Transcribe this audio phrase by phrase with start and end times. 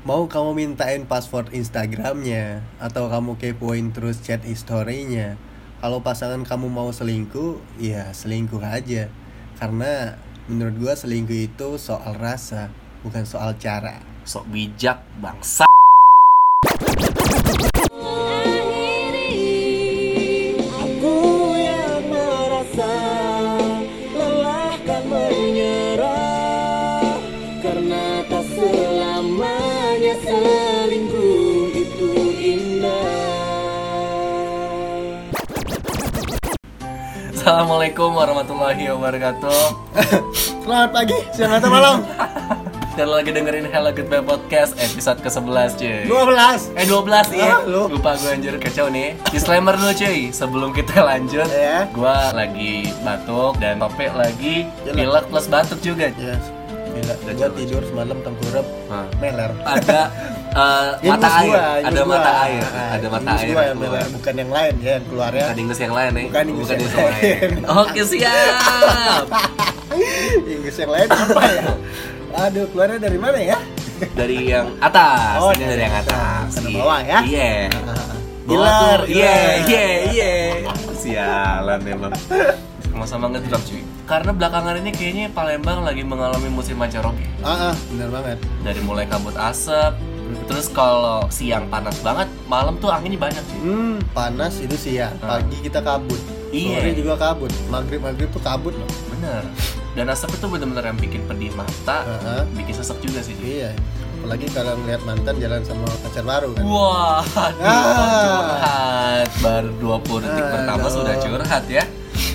[0.00, 5.36] Mau kamu mintain password Instagramnya Atau kamu kepoin terus chat historinya
[5.84, 9.12] Kalau pasangan kamu mau selingkuh Ya selingkuh aja.
[9.60, 10.16] Karena
[10.48, 12.72] menurut gua selingkuh itu soal rasa
[13.04, 14.00] Bukan soal cara.
[14.24, 15.69] Sok bijak bangsa.
[38.20, 39.62] Warahmatullahi wabarakatuh.
[40.64, 42.04] Selamat pagi, siang atau malam.
[42.90, 46.04] Dan lagi dengerin Hello Goodbye Podcast episode ke-11 cuy.
[46.04, 47.88] 12 Eh 12 ya Ah, lu.
[47.88, 48.60] Lupa gue anjir.
[48.60, 49.16] Kacau nih.
[49.32, 50.28] Disclaimer dulu cuy.
[50.28, 51.88] Sebelum kita lanjut Ya.
[51.88, 56.12] Gue lagi batuk Dan Tope lagi pilek plus batuk juga.
[56.20, 56.44] Yes,
[56.90, 58.66] gila, gua tidur semalam tengkurap
[59.16, 59.50] meler.
[59.62, 60.00] Ada
[60.60, 61.46] eh, Ingus mata air.
[61.46, 62.10] gua, Ada gua.
[62.12, 62.62] mata air.
[62.66, 63.90] Ah, Ada mata air gua yang yang keluar.
[63.92, 65.44] meler, bukan yang lain ya yang keluarnya.
[65.44, 67.50] Bukan ingus yang lain nih Bukan ingus yang ingus lain.
[67.70, 69.24] Oke siap
[70.42, 71.70] Inggris yang lain apa ya?
[72.40, 73.58] Aduh, keluarnya dari mana ya?
[74.14, 75.38] Dari yang atas.
[75.38, 76.46] Oh, Ini dari yang atas.
[76.54, 76.78] Karena Iya.
[76.78, 77.18] bawah ya?
[77.20, 77.52] Iya.
[78.46, 80.32] Gilar, Iya iya iya.
[80.92, 82.12] Sialan emang.
[82.86, 88.10] Sama-sama ngedrop cuy Karena belakangan ini kayaknya Palembang lagi mengalami musim mancaroke Ah, ah, benar
[88.10, 88.36] banget.
[88.60, 89.94] Dari mulai kabut asap
[90.44, 95.38] Terus kalau siang panas banget Malam tuh anginnya banyak cuy Hmm, panas itu siang, Ah.
[95.38, 96.18] pagi kita kabut.
[96.50, 96.82] Iya.
[96.82, 97.50] Sore juga kabut.
[97.68, 98.90] Maghrib maghrib tuh kabut loh.
[99.08, 99.46] Bener
[99.90, 102.42] Dan asap itu bener-bener yang bikin pedih mata Ah, ah.
[102.50, 103.70] Bikin sesek juga sih Iya.
[104.18, 106.62] Apalagi kalau ngeliat mantan jalan sama pacar baru kan.
[106.62, 108.20] Wah, aduh, Ah.
[108.20, 110.52] curhat Baru 20 detik Aduh.
[110.52, 111.84] pertama sudah curhat ya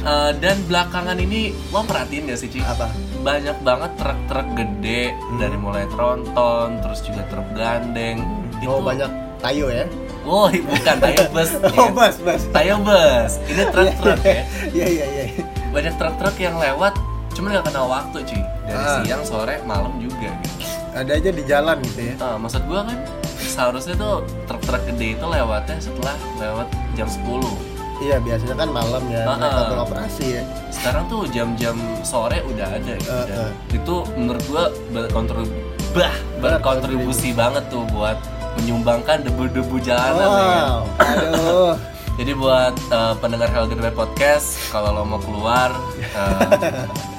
[0.05, 2.61] Eh, Dan belakangan ini, lo perhatiin gak sih Ci?
[2.61, 2.85] Apa?
[3.19, 8.21] Banyak banget truk-truk gede Dari mulai tronton, terus juga truk gandeng
[8.65, 9.85] Oh, banyak tayo ya.
[10.21, 11.89] Oh, bukan, tayo bus Oh, kan?
[11.91, 12.43] bus, bus.
[12.49, 14.41] Tayo bus, ini truk-truk ya
[14.71, 15.25] Iya, iya, iya.
[15.69, 16.93] Banyak truk-truk yang lewat
[17.33, 19.01] Cuman gak kenal waktu cuy Dari Ah.
[19.01, 22.15] siang, sore, malam juga gitu Ada aja di jalan gitu ya.
[22.17, 22.97] Ah, maksud gua kan
[23.35, 24.15] seharusnya tuh
[24.45, 29.61] truk-truk gede itu lewatnya setelah lewat jam 10 Iya, biasanya kan malam ya, Ah, mereka
[29.71, 30.43] beroperasi ya.
[30.67, 33.07] sekarang tuh jam-jam sore udah ada gitu.
[33.07, 33.51] Uh, Dan uh.
[33.71, 35.55] itu menurut gua berkontribusi
[35.95, 36.11] bah
[36.43, 38.19] berkontribusi banget tuh buat
[38.55, 40.59] menyumbangkan debu-debu jalanan ya kan.
[40.59, 41.73] Wow, aduh.
[42.15, 45.75] Jadi buat uh, pendengar Hell Goodbye Podcast kalau lo mau keluar
[46.15, 46.47] uh,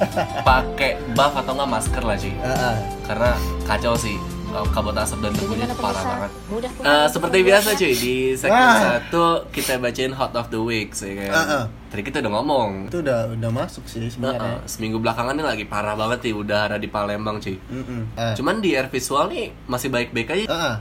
[0.48, 2.76] pakai buff atau enggak masker lah cuy Ah, ah.
[3.04, 3.30] karena
[3.68, 4.25] kacau sih uh,
[4.72, 6.30] kabut asap dan debunya itu parah banget.
[6.48, 8.78] Mudah Uh, seperti biasa cuy di segmen Wah.
[8.78, 11.30] satu kita bacain hot of the week ya kan.
[11.34, 11.64] Ah, ah.
[11.90, 12.70] Tadi kita udah ngomong.
[12.90, 14.40] Itu udah udah masuk sih Uh, sebenarnya.
[14.40, 17.58] uh, seminggu belakangan ini lagi parah banget nih udara di Palembang cuy.
[17.58, 18.14] Mm-mm.
[18.14, 18.34] Ah.
[18.38, 20.44] Cuman di air visual nih masih baik-baik aja.
[20.46, 20.76] Ah, ah.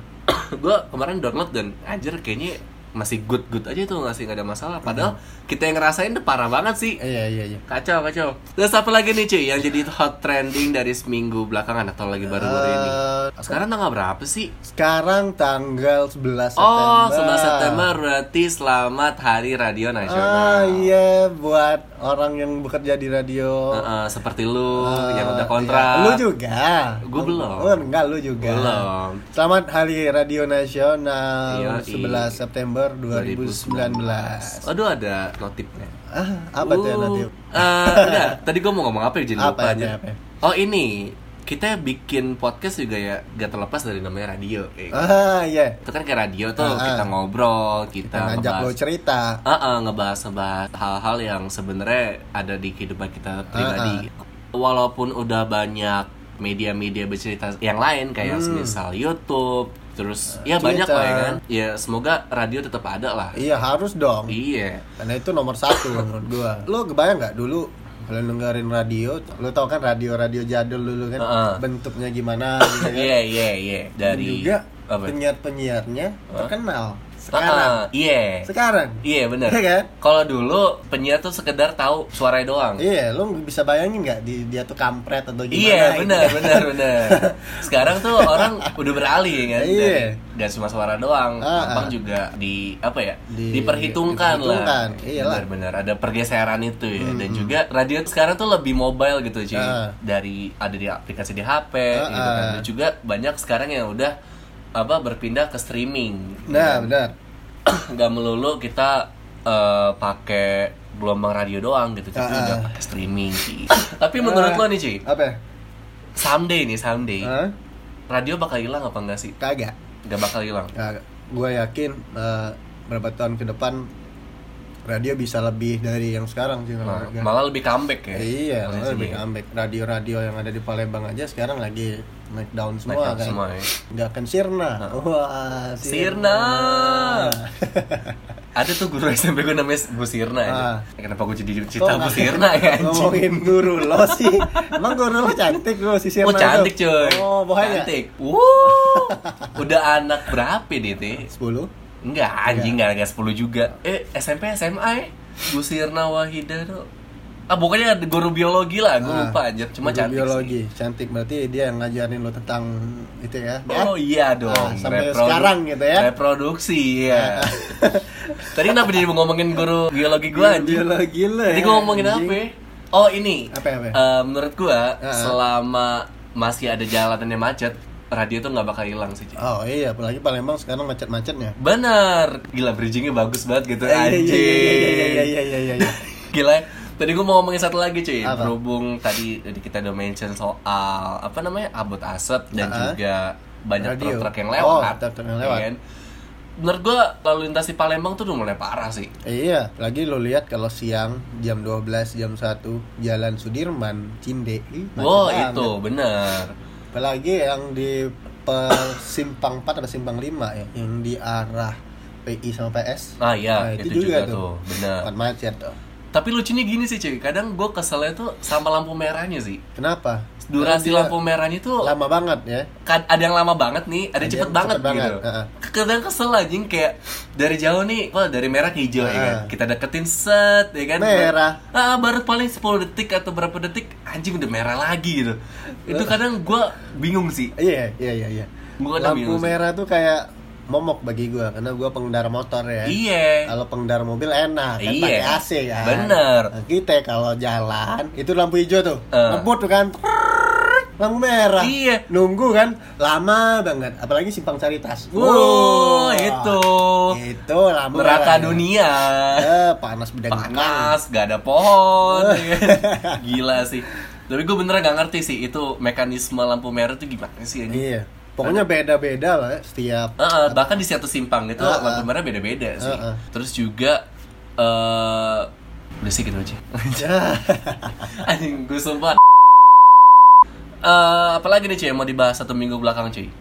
[0.54, 2.58] gue kemarin download dan anjir kayaknya
[2.96, 4.78] masih good good aja tuh masih nggak ada masalah.
[4.80, 6.94] Padahal kita yang ngerasain udah parah banget sih.
[6.98, 7.60] Iya, iya, iya.
[7.62, 8.40] Kacau kacau.
[8.56, 12.68] Terus apa lagi nih cuy yang jadi hot trending dari seminggu belakangan atau lagi baru-baru
[12.72, 12.90] ini?
[12.90, 14.50] Eh, Sekarang tanggal berapa sih?
[14.62, 16.64] Sekarang tanggal 11 September.
[16.64, 20.60] Oh, 11 September berarti selamat Hari Radio Ah, Nasional.
[20.78, 23.76] iya buat orang yang bekerja di radio.
[23.76, 25.52] Heeh, seperti lu Ah, yang udah iya.
[25.52, 25.96] kontrak.
[26.00, 26.64] Lu juga.
[27.04, 27.58] Gua belum.
[27.60, 28.50] Oh, enggak, lu juga.
[28.50, 29.12] Belum.
[29.30, 31.84] Selamat Hari Radio Nasional Yoi.
[31.84, 34.70] 11 September 2019.
[34.70, 35.90] Aduh ada notifnya.
[36.10, 37.22] Ah, apa tuh yang nanti?
[37.26, 39.88] Uh, eh, enggak, tadi gua mau ngomong apa ya jadi Apa, lupa apa, aja.
[40.00, 40.12] apa?
[40.42, 41.12] Oh ini
[41.46, 44.66] kita bikin podcast juga ya gak terlepas dari namanya radio.
[44.74, 44.90] Eh.
[44.90, 45.78] Ah, iya.
[45.78, 46.82] Itu kan kayak radio tuh Ah, ah.
[46.82, 49.20] kita ngobrol, kita, Kita ngajak lo ngebahas cerita.
[49.46, 54.10] Ah, ah, ngebahas ngebahas hal-hal yang sebenarnya ada di kehidupan kita pribadi.
[54.10, 54.26] Ah,
[54.56, 58.60] Walaupun udah banyak media-media bercerita yang lain kayak Hmm.
[58.60, 60.84] misal YouTube, terus ya Twitter.
[60.84, 61.34] banyak lah ya kan.
[61.48, 63.30] Ya semoga radio tetap ada lah.
[63.34, 64.28] Iya, harus dong.
[64.28, 64.84] Iya.
[65.00, 66.52] Karena itu nomor satu menurut gua.
[66.68, 67.72] Lo kebayang nggak dulu
[68.06, 71.52] kalau dengerin radio, lo tau kan radio-radio jadul dulu kan Heeh.
[71.58, 72.94] bentuknya gimana gitu kan.
[72.94, 73.82] Iya, iya, iya.
[73.98, 74.56] Dan Dari juga
[74.86, 75.04] apa?
[75.10, 76.86] penyiar-penyiarnya terkenal.
[77.26, 77.90] Sekarang.
[77.92, 78.46] iya.
[78.46, 78.88] Sekarang.
[79.02, 79.84] Iya bener Iya kan?
[79.98, 82.76] Kalau dulu penyiar tuh sekedar tahu suaranya doang.
[82.78, 85.58] Iya, lo bisa bayangin nggak di dia tuh kampret atau gimana?
[85.58, 86.00] Iya gitu.
[86.02, 87.00] benar benar benar.
[87.60, 89.64] Sekarang tuh orang udah beralih kan.
[89.64, 89.82] Iya.
[89.82, 91.90] Dari- Gak cuma suara doang, tampang ah.
[91.90, 93.16] juga di apa ya?
[93.26, 95.08] Di- diperhitungkan, diperhitungkan, lah.
[95.08, 95.32] iyalah.
[95.40, 97.08] Benar-benar ada pergeseran itu ya.
[97.16, 97.38] Dan Hmm.
[97.38, 99.56] juga radio sekarang tuh lebih mobile gitu cuy.
[99.58, 99.96] Ah.
[99.96, 102.44] Dari ada di aplikasi di HP Ah, gitu kan.
[102.52, 104.12] Dan juga banyak sekarang yang udah
[104.76, 106.36] apa berpindah ke streaming.
[106.46, 107.16] Nah, benar.
[107.96, 109.10] nggak melulu kita
[109.42, 112.64] eh, pakai gelombang radio doang gitu tapi Ah, udah ah.
[112.64, 113.66] pakai streaming sih
[114.00, 114.56] tapi menurut Ah.
[114.56, 115.28] lo nih cuy Apa?
[116.14, 117.50] someday nih someday Hah?
[118.08, 119.34] radio bakal hilang apa enggak sih?
[119.36, 119.76] kagak
[120.06, 120.70] Gak bakal hilang.
[121.28, 122.50] gue yakin eh,
[122.86, 123.82] beberapa tahun ke depan
[124.86, 128.18] radio bisa lebih dari yang sekarang sih kalau Nah, malah lebih comeback ya.
[128.18, 132.86] iya malah lebih comeback radio-radio yang ada di Palembang aja sekarang lagi naik down Naik
[132.86, 133.62] semua kan semua ya.
[133.92, 136.38] nggak akan sirna wah Sirna.
[138.56, 140.56] Ada tuh guru SMP gue namanya Bu Sirna aja.
[140.56, 140.78] Ah.
[140.96, 142.88] Kenapa gue jadi cerita Bu Sirna ya anjing?
[142.88, 144.32] ngomongin guru lo sih
[144.72, 146.88] emang guru lo cantik lo si Sirna Oh cantik itu?
[146.88, 147.12] cuy.
[147.20, 148.16] oh bohong ya Cantik.
[148.16, 148.40] Wuh.
[149.62, 151.28] Udah anak berapa dia teh?
[151.28, 153.64] 10 Enggak, anjing enggak enggak 10 juga.
[153.82, 155.06] Eh, SMP SMA ya?
[155.50, 156.86] Bu Sirna Wahida tuh.
[157.46, 159.70] Ah, pokoknya ada guru biologi lah, gue Ah, lupa anjir.
[159.70, 162.64] Cuma guru cantik biologi cantik berarti dia yang ngajarin lo tentang
[163.20, 163.78] itu ya sih.
[163.80, 164.50] Oh iya dong.
[164.50, 166.00] Ah, sampai Reprodu- sekarang gitu ya.
[166.08, 167.24] Reproduksi, ya.
[168.56, 170.78] Tadi kenapa jadi ngomongin guru biologi gue anjing?
[170.80, 172.26] biologi lo Tadi ya, gue ngomongin anjing.
[172.26, 172.34] apa?
[172.36, 172.48] ya?
[172.92, 173.38] Oh ini.
[173.52, 173.88] Apa, apa?
[173.90, 175.14] Eh, menurut gue Ah.
[175.14, 175.88] selama
[176.34, 177.74] masih ada jalanan yang macet,
[178.08, 179.26] radio tuh nggak bakal hilang sih.
[179.26, 179.36] Ci.
[179.36, 181.58] Oh iya, apalagi Palembang sekarang macet-macetnya.
[181.58, 184.36] Bener, gila bridgingnya bagus banget gitu Eh, iya, anjing.
[184.36, 185.92] iya, iya, iya, iya, iya, iya, iya.
[186.32, 186.56] Gila.
[186.96, 188.22] Tadi gue mau ngomongin satu lagi cuy.
[188.22, 188.40] Apa?
[188.42, 190.56] Berhubung tadi kita udah mention soal
[191.18, 192.78] apa namanya abot asap dan Ah.
[192.90, 193.16] juga
[193.62, 194.96] banyak truk-truk yang Oh, lewat.
[195.02, 195.60] truk-truk yang ya lewat.
[195.62, 195.76] kan?
[196.56, 199.12] Menurut gue lalu lintas di Palembang tuh udah mulai parah sih.
[199.22, 201.84] Iya, lagi lo lihat kalau siang jam 12,
[202.16, 202.64] jam 1
[202.98, 204.64] Jalan Sudirman, Cinde.
[204.70, 205.52] Ih, macet Wow banget.
[205.52, 206.44] itu bener.
[206.96, 208.08] Apalagi yang di
[208.48, 211.76] per- simpang 4 atau simpang 5 ya, yang di arah
[212.24, 213.20] PI sama PS.
[213.20, 215.04] Ah iya Nah, itu, juga, tuh, bener.
[215.04, 215.76] Bukan macet tuh.
[216.16, 219.60] Tapi lucunya gini sih cuy, kadang gue keselnya tuh sama lampu merahnya sih.
[219.76, 220.24] Kenapa?
[220.46, 222.62] Durasi dia lampu merahnya tuh lama banget ya.
[222.86, 225.18] kan ada yang lama banget nih, ada, Ada cepet yang banget cepet banget, gitu.
[225.26, 225.46] heeh.
[225.74, 226.92] Kadang kesel anjing kayak
[227.34, 229.36] dari jauh nih, wah dari merah ke hijau ya kan.
[229.50, 231.00] Kita deketin set ya kan.
[231.02, 231.52] Merah.
[231.74, 235.34] Ah, baru paling 10 detik atau berapa detik anjing udah merah lagi gitu.
[235.90, 237.50] Itu kadang gua bingung sih.
[237.58, 238.46] Iya, iya, iya, iya.
[238.78, 239.48] Lampu bingung sih.
[239.48, 240.35] merah tuh kayak
[240.66, 242.86] momok bagi gua karena gua pengendara motor ya.
[242.86, 243.46] Iya.
[243.48, 245.02] Kalau pengendara mobil enak kan Iya.
[245.02, 245.86] pakai AC kan.
[245.86, 246.42] Bener.
[246.50, 248.98] Nah, kita kalau jalan itu lampu hijau tuh.
[249.08, 249.30] Eh.
[249.32, 249.86] Ngebut tuh kan.
[250.96, 251.62] Lampu merah.
[251.62, 252.08] Iya.
[252.08, 255.12] Nunggu kan lama banget apalagi simpang Caritas.
[255.12, 256.62] Wow, Wah, itu.
[257.36, 258.38] Itu lampu Neraka merah.
[258.42, 258.90] dunia.
[259.38, 262.32] Eh, panas bedang Panas, gak ada pohon.
[262.32, 262.58] ya?
[263.28, 263.84] Gila sih.
[264.26, 267.76] Tapi gue beneran gak ngerti sih itu mekanisme lampu merah itu gimana sih ini.
[267.76, 268.02] Iya.
[268.36, 271.80] Pokoknya beda-beda lah ya, setiap Heeh, bahkan di satu simpang itu Heeh.
[271.80, 272.92] lampu merah beda-beda sih.
[272.92, 273.14] Heeh.
[273.32, 274.04] Terus juga
[274.60, 275.42] eh
[276.04, 276.56] udah sih gitu aja.
[278.30, 279.16] Anjing gue sumpah.
[280.84, 283.32] Eh apalagi nih cuy yang mau dibahas satu minggu belakang cuy.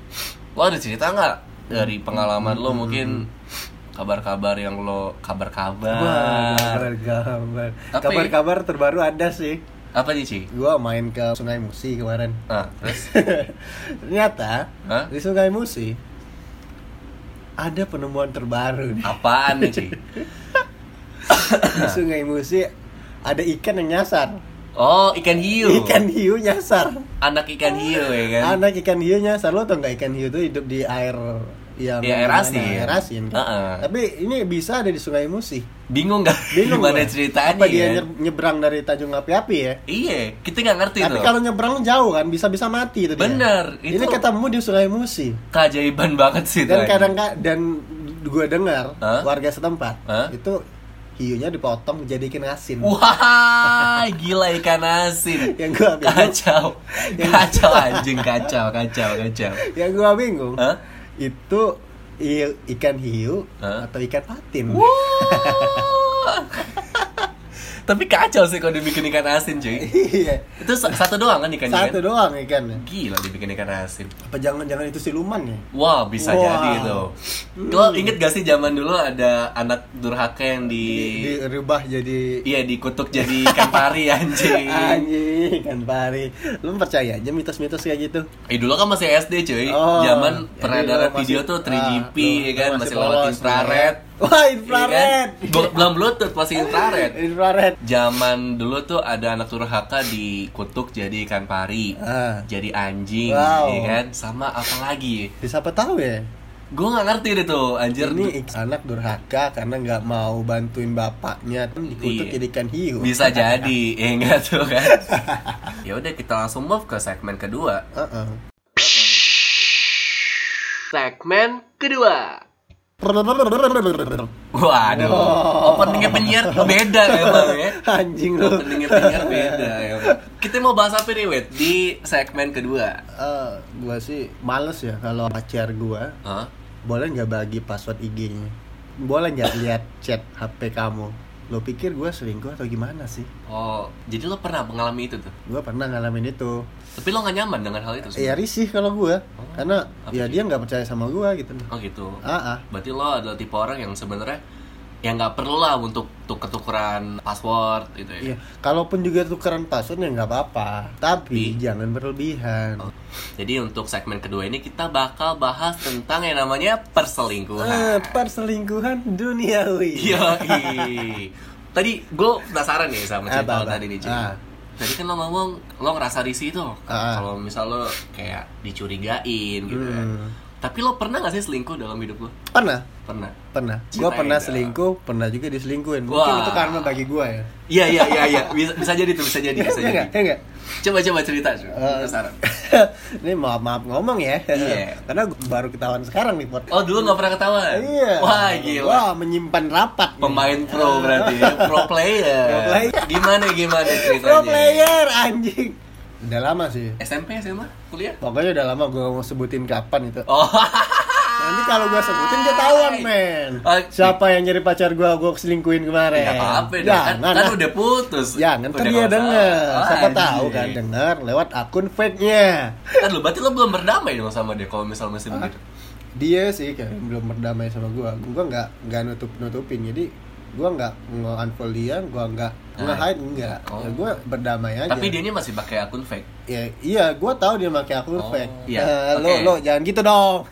[0.54, 1.34] Lo ada cerita nggak
[1.74, 3.26] dari pengalaman lo mungkin
[3.98, 6.54] kabar-kabar yang lo kabar-kabar.
[6.54, 7.70] Kabar-kabar.
[7.90, 9.58] Kabar-kabar terbaru ada sih.
[9.94, 10.42] Apa nih cuy?
[10.50, 12.34] Gua main ke Sungai Musi kemarin.
[12.50, 13.14] Ah, terus
[14.02, 15.06] Ternyata Hah?
[15.06, 15.94] di Sungai Musi
[17.54, 19.04] ada penemuan terbaru nih.
[19.06, 19.88] apaan nih cuy?
[21.78, 22.66] Di Sungai Musi
[23.22, 24.34] ada ikan yang nyasar.
[24.74, 25.70] Oh, ikan hiu.
[25.86, 26.90] Ikan hiu nyasar.
[27.22, 28.58] Anak ikan hiu ya kan?
[28.58, 29.54] Anak ikan hiu nyasar.
[29.54, 31.14] Lo tau nggak ikan hiu itu hidup di air
[31.76, 32.62] yang Iya, air asin.
[32.78, 33.36] Air asin kan?
[33.36, 33.70] Heeh.
[33.82, 35.58] Tapi ini bisa ada di Sungai Musi.
[35.84, 36.38] Bingung gak?
[36.56, 37.88] Bingung Gimana ceritanya Apa dia ya?
[37.98, 39.72] nye- nyebrang dari Tanjung Api-Api ya?
[39.84, 43.20] Iya, kita nggak ngerti Tapi kalau nyebrang jauh kan bisa-bisa mati itu dia.
[43.20, 45.34] Bener, Ini itu- ketemu di Sungai Musi.
[45.50, 47.58] Keajaiban banget sih Dan itu, kadang dan
[48.20, 49.20] gue dengar Hah?
[49.22, 50.30] warga setempat Hah?
[50.30, 50.62] itu
[51.14, 52.82] hiunya dipotong jadi ikan asin.
[52.82, 55.54] Wah, gila ikan asin.
[55.54, 56.64] Yang gua bingung, Kacau,
[57.14, 59.52] kacau anjing, kacau, kacau, kacau.
[59.74, 60.74] yang gua bingung Hah?
[61.18, 61.62] Itu
[62.70, 64.74] ikan hiu atau ikan patin.
[64.74, 64.86] Wah.
[67.84, 69.76] Tapi kacau sih kalau dibikin ikan asin, cuy.
[69.84, 70.40] Iya.
[70.56, 72.02] Itu sa- satu doang kan ikannya Satu kan?
[72.02, 72.76] doang ikannya.
[72.82, 74.08] Gila dibikin ikan asin.
[74.22, 75.58] Apa jangan-jangan itu siluman ya?
[75.70, 76.40] Wah, bisa Wah.
[76.40, 76.98] jadi itu.
[77.68, 80.84] Lo inget gak sih zaman dulu ada anak durhaka yang di,
[81.36, 84.64] Dirubah jadi iya dikutuk jadi ikan pari anjing.
[84.64, 86.32] anjing ikan pari.
[86.58, 88.20] Lu percaya aja mitos-mitos kayak gitu?
[88.46, 89.68] Eh dulu kan masih SD cuy.
[89.68, 93.96] Oh, Zaman peredaran lo masih- video tuh 3GP ah, ya kan masih masih lewat infrared.
[94.14, 94.90] Wah, Iya infrared.
[94.92, 95.26] kan?
[95.50, 97.12] Bel- Belum bluetooth masih infrared.
[97.26, 97.74] infrared.
[97.82, 101.98] Zaman dulu tuh ada anak durhaka dikutuk jadi ikan pari.
[101.98, 102.42] Ah.
[102.44, 103.66] Jadi anjing, Wow.
[103.68, 104.04] ya kan?
[104.10, 105.34] Sama apa lagi?
[105.34, 106.22] Ya, Siapa tahu ya?
[106.70, 108.06] Gue nggak ngerti deh tuh, anjir.
[108.08, 112.34] Ini anak durhaka karena nggak mau bantuin bapaknya dikutuk Iya.
[112.34, 112.96] jadi ikan hiu.
[113.00, 114.98] bisa jadi, ya enggak tuh kan?
[115.86, 117.82] ya udah kita langsung move ke segmen kedua.
[117.92, 118.26] Heeh.
[120.88, 122.42] Segmen kedua.
[124.54, 125.74] Waduh, Oh.
[125.74, 127.70] openingnya penyiar beda emang ya.
[127.90, 128.46] Anjing lu.
[128.48, 129.94] Openingnya penyiar beda ya.
[130.38, 131.46] Kita mau bahas apa nih, Wet?
[131.50, 133.02] Di segmen kedua.
[133.14, 136.46] Eh, gua sih males ya kalau pacar gua Hah?
[136.82, 138.44] boleh nggak bagi password IG-nya
[138.94, 141.08] boleh nggak lihat chat HP kamu
[141.46, 145.28] lo pikir gua selingkuh atau gimana sih Oh, jadi lo pernah mengalami itu tuh?
[145.44, 148.22] gua pernah ngalamin itu Tapi lo gak nyaman dengan hal itu sih?
[148.22, 150.32] ya risih kalau gua Oh, karena ya sih?
[150.32, 152.08] dia nggak percaya sama gua gitu Oh gitu.
[152.20, 154.40] ah ah Berarti lo adalah tipe orang yang sebenarnya
[155.04, 158.20] yang nggak perlu lah untuk tuker-tukeran password gitu ya.
[158.24, 162.80] Iya, kalaupun juga tukeran password ya nggak apa-apa, tapi Tapi- jangan berlebihan.
[162.80, 162.88] Oh.
[163.36, 168.00] Jadi untuk segmen kedua ini kita bakal bahas tentang yang namanya perselingkuhan.
[168.10, 169.92] perselingkuhan duniawi.
[170.08, 170.40] Iya.
[171.70, 174.08] Tadi gue penasaran nih sama cerita lo tadi nih, Cik.
[174.08, 174.32] Ah.
[174.74, 177.20] Tadi kan lo ngomong lo ngerasa risih tuh Ah.
[177.20, 180.08] kalau misal lo kayak dicurigain gitu kan.
[180.64, 182.32] Tapi lo pernah gak sih selingkuh dalam hidup lo?
[182.48, 183.28] Pernah, Pernah.
[183.52, 183.76] pernah.
[183.92, 186.08] Gua pernah selingkuh, pernah juga diselingkuhin.
[186.08, 186.40] Mungkin Wah.
[186.40, 187.44] itu karma bagi gua ya.
[187.68, 189.92] Iya iya iya iya bisa, bisa jadi tuh bisa jadi bisa Iya jadi.
[189.92, 190.06] nggak?
[190.08, 190.40] Iya nggak?
[190.80, 192.32] Coba coba cerita Penasaran.
[193.20, 194.40] Ini maaf maaf ngomong ya.
[194.48, 194.96] Iya.
[195.04, 196.64] Karena gua baru ketahuan sekarang nih, Pot.
[196.72, 197.78] Oh dulu nggak pernah ketahuan?
[197.84, 198.12] Iya.
[198.24, 198.88] Wah gila.
[198.88, 200.10] Wah, menyimpan rapat.
[200.16, 200.22] nih.
[200.24, 202.44] Pemain pro berarti ya, pro player.
[202.48, 203.02] Pro player.
[203.04, 204.24] Gimana gimana ceritanya?
[204.24, 205.70] Pro player anjing.
[206.24, 206.88] Udah lama sih.
[207.00, 208.16] SMP SMA kuliah?
[208.16, 210.24] Pokoknya udah lama gua mau sebutin kapan itu.
[210.24, 210.48] Oh.
[211.44, 213.52] Nanti kalau gua sebutin ketahuan, men.
[213.60, 216.24] Oh, Siapa yang jadi pacar gua gua selingkuhin kemarin?
[216.24, 216.32] Ya
[216.64, 217.52] apa dong, kan, kan ah.
[217.52, 218.28] udah putus.
[218.40, 219.68] Jangan, Udah ntar dia denger.
[219.76, 222.72] Oh, Siapa tahu kan denger lewat akun fake-nya.
[222.88, 225.58] Kan lu berarti lo belum berdamai dong sama dia kalau misal masih begitu.
[226.14, 228.16] Dia sih kayak belum berdamai sama gua.
[228.16, 229.84] Gua nggak nggak nutup nutupin.
[229.92, 230.08] Jadi
[230.54, 232.90] gua nggak nge-unfollow dia, gua nggak Nah.
[232.90, 233.58] nge-hide enggak.
[233.70, 233.78] Oh.
[233.78, 234.90] Ya gua berdamai aja.
[234.90, 236.26] Tapi dia ini masih pakai akun fake.
[236.44, 238.50] ya iya, gua tahu dia pakai akun Oh, fake.
[238.66, 238.82] iya.
[238.82, 239.42] Eh, Lo Oke.
[239.42, 240.42] lo jangan gitu dong.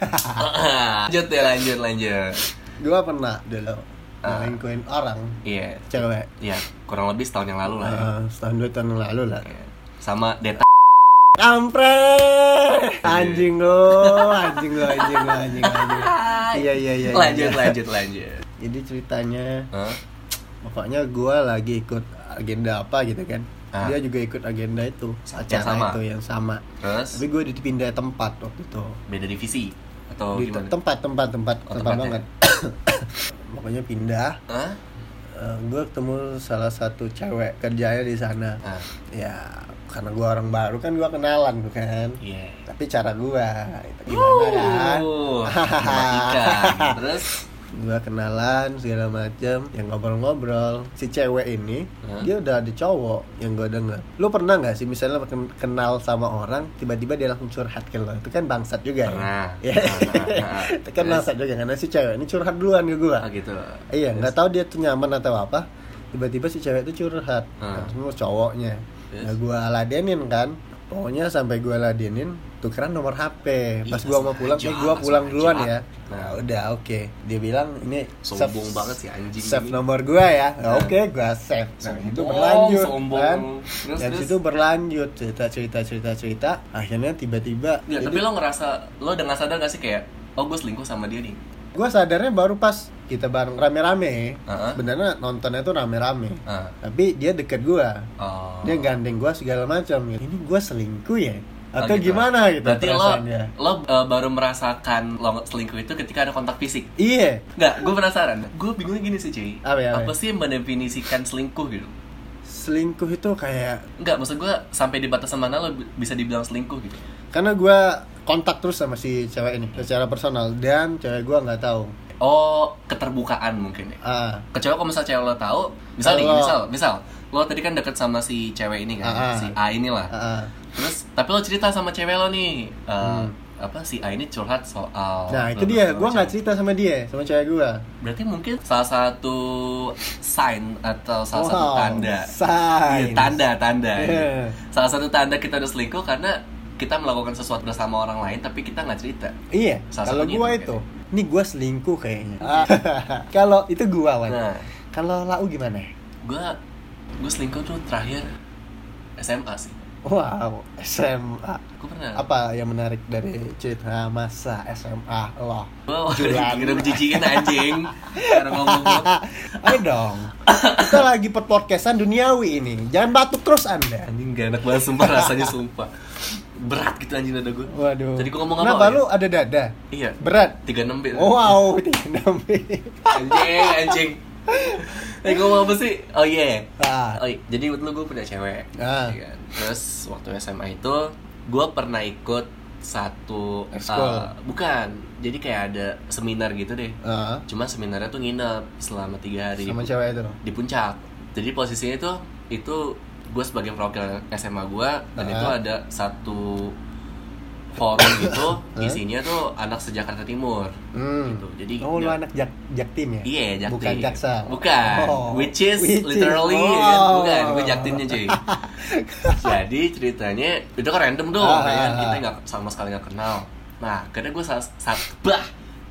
[1.11, 2.35] lanjut ya lanjut lanjut.
[2.81, 3.75] gua pernah dulu
[4.23, 5.83] ngelingkuhin orang Iya.
[5.89, 6.25] cewek.
[6.39, 6.55] Iya,
[6.87, 7.99] kurang lebih setahun yang lalu lah ya.
[7.99, 9.43] Eh, setahun dua tahun yang lalu lah.
[9.43, 9.65] Iya.
[9.99, 10.63] Sama Deta.
[11.33, 16.03] Kampret, anjing lo, anjing lo, anjing lo, anjing, anjing.
[16.63, 17.11] Iya iya iya.
[17.11, 17.57] lanjut iya.
[17.57, 18.42] lanjut lanjut.
[18.63, 19.91] Jadi ceritanya, Hah?
[20.63, 23.43] pokoknya gue lagi ikut agenda apa gitu kan.
[23.69, 23.89] Ah.
[23.89, 25.87] Dia juga ikut agenda itu, Yang acara sama.
[25.89, 26.57] itu yang sama.
[26.79, 28.85] Terus Tapi gue dipindah tempat waktu itu.
[29.09, 29.65] beda divisi
[30.09, 30.69] atau Di gimana?
[30.69, 32.23] tempat tempat tempat Oh, tempat banget.
[33.53, 34.31] pokoknya pindah.
[34.47, 34.71] Hah?
[35.43, 38.55] gue ketemu salah satu cewek kerjanya di sana.
[38.63, 38.79] Ah,
[39.11, 39.35] Ya
[39.89, 42.09] karena gue orang baru kan gue kenalan tuh kan.
[42.17, 42.49] iya.
[42.65, 43.13] tapi cara
[43.83, 46.47] itu gimana kan Uh, matematika.
[46.97, 47.25] Terus
[47.75, 52.21] gua kenalan segala macam yang ngobrol-ngobrol si cewek ini Hah?
[52.21, 56.29] dia udah ada cowok yang gua denger lu pernah nggak sih misalnya ken- kenal sama
[56.29, 59.49] orang tiba-tiba dia langsung curhat ke lo itu kan bangsat juga Pernah.
[59.59, 59.97] ya Pernah,
[60.29, 60.63] pernah.
[60.71, 61.13] itu kan Terus?
[61.13, 63.53] bangsat juga karena si cewek ini curhat duluan ke gua ah gitu.
[63.91, 65.65] iya nggak tahu dia tuh nyaman atau apa
[66.09, 67.89] tiba-tiba si cewek itu curhat Hmm.
[67.89, 68.77] semua cowoknya
[69.09, 69.23] Terus?
[69.23, 70.53] nah gua ladenin kan
[70.95, 73.45] pokoknya sampai gua ladenin tukeran nomor HP
[73.87, 76.37] pas gua mau pulang langsung eh gua pulang duluan ya Nah.
[76.37, 79.73] udah oke dia bilang ini Sombong banget sih anjing save ini.
[79.73, 80.73] nomor gua ya Nah, Nah.
[80.79, 83.19] oke gua save nah, Sombong, itu berlanjut sombong.
[83.19, 83.39] kan
[83.97, 88.67] dan situ berlanjut cerita cerita cerita cerita akhirnya tiba-tiba Ya, tapi lo ngerasa
[88.99, 91.33] lo dengan sadar gak sih kayak oh gue selingkuh sama dia nih.
[91.73, 94.71] Gue sadarnya baru pas kita bareng rame-rame Heeh.
[94.73, 96.69] sebenarnya nontonnya tuh rame-rame Ah.
[96.79, 98.61] tapi dia deket gua Oh.
[98.63, 100.21] dia gandeng gua segala macam gitu.
[100.21, 101.37] ini gua selingkuh ya
[101.73, 102.13] Oh, atau gitu.
[102.13, 103.09] gimana gitu Berarti lo
[103.57, 106.85] lo uh, baru merasakan lo selingkuh itu ketika ada kontak fisik.
[106.95, 108.45] iya Enggak, gue penasaran.
[108.55, 109.57] Gue bingungnya gini sih, cuy.
[109.59, 110.13] Apa ya, apa ya?
[110.13, 111.89] sih yang mendefinisikan selingkuh gitu?
[112.45, 116.77] selingkuh itu kayak Enggak, maksud gue sampai di batasan mana lo bi- bisa dibilang selingkuh
[116.79, 116.97] gitu?
[117.33, 121.85] karena gua kontak terus sama si cewek ini secara personal dan cewek gua nggak tahu
[122.17, 123.99] Oh, keterbukaan mungkin ya.
[124.01, 126.95] ah Kecuali kalau misal cewek lo tahu, misal nih, misal, misal
[127.29, 129.35] lo tadi kan deket sama si cewek ini kan, Ah, ah.
[129.35, 130.07] si A inilah.
[130.07, 130.43] ah, ah.
[130.71, 133.27] Terus, tapi lo cerita sama cewek lo nih, eh, Hmm.
[133.59, 135.31] apa si A ini curhat soal.
[135.31, 136.15] nah itu dia macam.
[136.15, 139.37] nggak cerita sama dia sama cewek gua Berarti mungkin salah satu
[140.21, 142.19] sign atau salah satu Wow, tanda.
[142.25, 143.03] signs.
[143.03, 143.95] Iya, tanda, tanda.
[143.99, 144.47] Yeah.
[144.71, 146.39] Salah satu tanda kita udah selingkuh karena
[146.83, 149.29] kita melakukan sesuatu bersama orang lain tapi kita nggak cerita.
[149.49, 150.77] iya Salah kalau gua itu itu
[151.11, 152.67] ini gua selingkuh kayaknya Ah.
[153.31, 154.55] kalau itu gua Wan Nah,
[154.91, 155.79] kalau lau gimana
[156.23, 156.45] gue
[157.15, 158.23] gue selingkuh tuh terakhir
[159.17, 159.71] SMA sih.
[160.03, 162.15] wow SMA Gue pernah.
[162.17, 165.67] apa yang menarik dari cerita masa SMA lo?
[165.85, 166.55] Gue Jualan.
[166.57, 167.77] kira bejijingin anjing.
[168.15, 169.03] Karena ngomong gue.
[169.67, 170.17] Ayo dong.
[170.79, 172.75] Kita lagi podcastan duniawi ini.
[172.89, 174.07] Jangan batuk terus Anda.
[174.07, 175.91] Anjing gak enak banget sumpah rasanya sumpah.
[176.63, 178.15] Berat gitu anjing dada gue Waduh.
[178.15, 178.91] Tadi gua ngomong apa, Kenapa ya?
[178.91, 179.65] lu ada dada?
[179.91, 180.51] iya Berat.
[180.63, 184.11] 36 bit Oh, wow, tiga enam anjing anjing
[185.23, 186.03] Eh gue ngomong apa sih?
[186.13, 187.15] Oh iya Ah.
[187.17, 189.07] Oh iya, jadi dulu gue punya cewek Ah.
[189.09, 189.39] iya kan?
[189.53, 190.95] Terus waktu SMA itu
[191.45, 192.47] Gue pernah ikut
[192.79, 194.87] satu uh, Bukan
[195.19, 199.83] Jadi kayak ada seminar gitu deh Ah, Cuma seminarnya tuh nginep selama tiga hari sama
[199.83, 200.23] cewek itu.
[200.43, 200.95] di puncak
[201.33, 202.17] Jadi posisinya tuh
[202.49, 202.99] Itu
[203.33, 205.33] gue sebagai perwakilan SMA gue Dan Ah.
[205.33, 206.69] itu ada satu
[207.73, 208.85] forum gitu Ah.
[208.85, 211.33] Isinya tuh anak sejakarta Timur Hmm.
[211.33, 211.49] gitu.
[211.57, 213.23] Jadi Oh, lu ya- anak jak jaktim ya?
[213.23, 213.73] Iya, jaktim.
[213.75, 214.33] Bukan jaksa.
[214.45, 215.05] Bukan.
[215.09, 215.33] Oh.
[215.33, 216.77] Which is Which is- literally oh.
[216.77, 216.99] kan?
[217.17, 218.27] bukan, gue jaktimnya cuy.
[219.47, 221.89] Jadi ceritanya itu kan random dong, Ah, ya kan?
[221.89, 222.21] ah, kita ah.
[222.21, 223.35] nggak sama sekali nggak kenal.
[223.79, 225.41] Nah, karena gue saat, saat bah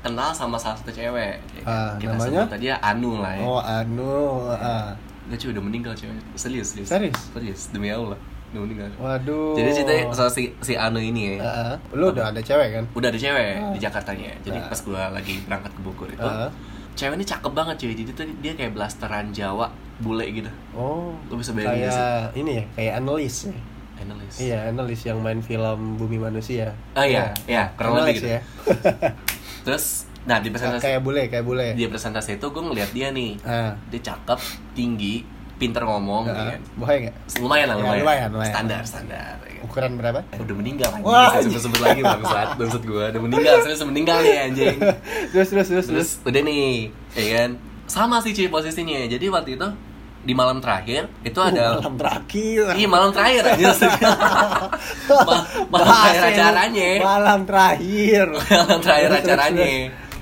[0.00, 1.34] kenal sama salah satu cewek.
[1.52, 1.62] ya?
[1.64, 2.46] Ah, kita namanya?
[2.46, 3.42] sebut aja Anu lah ya.
[3.42, 4.14] Oh, anu.
[4.48, 4.94] ah.
[5.24, 6.18] Gak cuy udah meninggal cewek.
[6.34, 6.88] Serius, serius.
[6.88, 7.18] Serius?
[7.30, 8.18] Serius, demi Allah.
[8.52, 8.90] Udah meninggal.
[8.98, 9.54] Waduh.
[9.54, 11.36] Jadi ceritanya soal si, si Anu ini ya.
[11.40, 11.76] Ah, ah.
[11.94, 12.84] Lu udah ada cewek kan?
[12.92, 13.72] Udah ada cewek Ah.
[13.72, 14.30] di Jakartanya.
[14.40, 14.68] Jadi Ah.
[14.68, 16.50] pas gue lagi berangkat ke Bogor itu, Ah.
[16.92, 17.92] cewek ini cakep banget cuy.
[17.94, 20.50] Jadi tuh dia kayak blasteran Jawa, bule gitu.
[20.74, 21.16] Oh.
[21.26, 22.02] Lu bisa bayangin gak sih?
[22.02, 23.56] Kayak ini ya, kayak analis ya.
[24.02, 24.34] Analis.
[24.36, 26.74] Iya, analis yang main film Bumi Manusia.
[26.92, 28.28] Oh iya, iya, kurang lebih Analis gitu.
[28.28, 28.40] ya.
[29.64, 31.74] Terus, nah di presentasi kayak bule, kayak bule.
[31.74, 33.74] di presentasi itu gue ngeliat dia nih, Ah.
[33.86, 34.38] dia cakep,
[34.72, 36.60] tinggi, pinter ngomong, ya kan?
[36.74, 37.14] Bohong nggak?
[37.38, 38.00] lumayan lah, Ya, lumayan.
[38.00, 38.52] lumayan, lumayan.
[38.52, 39.34] Standar, standar.
[39.40, 39.62] ya kan?
[39.62, 40.20] Ukuran berapa?
[40.34, 44.76] Udah meninggal Wah, Saya sebut-sebut lagi bangsat, bangsat gue, udah meninggal, serius meninggal nih anjing.
[45.34, 46.08] terus terus terus terus.
[46.22, 47.50] Udah nih, ya kan?
[47.86, 49.04] Sama sih cuy posisinya.
[49.04, 49.68] Jadi waktu itu
[50.22, 52.78] di malam terakhir itu ada malam terakhir.
[52.78, 53.74] Iya malam terakhir aja
[55.26, 56.90] Ma- malam terakhir acaranya.
[57.02, 58.26] Malam terakhir.
[58.62, 59.70] malam terakhir acaranya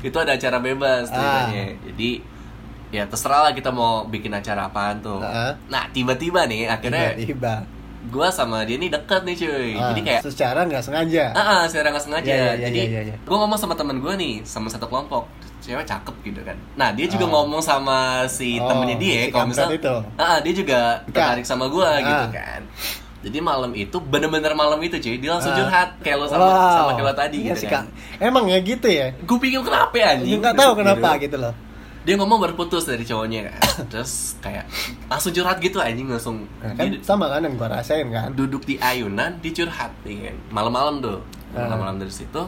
[0.03, 1.15] itu ada acara bebas Ah.
[1.47, 2.11] ceritanya jadi
[2.91, 5.55] ya terserah lah kita mau bikin acara apaan tuh Ah.
[5.67, 7.55] nah tiba-tiba nih akhirnya Tiba-tiba.
[8.03, 11.25] gue sama dia nih deket nih cuy Ah, jadi kayak secara nggak sengaja.
[11.31, 13.17] ah ah, secara nggak sengaja Iya, iya, iya, jadi iya, iya.
[13.19, 15.29] gue ngomong sama temen gue nih sama satu kelompok
[15.61, 17.31] cewek cakep gitu kan nah dia juga Ah.
[17.31, 21.69] ngomong sama si Oh, temennya dia si kalau misal ah ah, dia juga tertarik sama
[21.69, 22.33] gue gitu Ah.
[22.33, 22.61] kan
[23.21, 25.59] jadi malam itu bener-bener malam itu cuy dia langsung Ah.
[25.59, 26.73] curhat kayak lo sama Wow.
[26.73, 28.23] sama kayak lo tadi Iya gitu sih, kan Kak.
[28.23, 29.07] Emang ya gitu ya?
[29.15, 30.81] gue bingung kenapa ya anjing Nggak tahu Gitu.
[30.81, 31.55] kenapa gitu loh.
[32.01, 33.61] dia ngomong baru putus dari cowoknya kan
[33.93, 34.65] terus kayak
[35.07, 38.33] langsung curhat gitu anjing langsung Nah, kan dia sama kan yang gua rasain kan.
[38.33, 41.67] duduk di ayunan dicurhat ya kan malam-malam tuh Ah.
[41.67, 42.41] malam-malam dari situ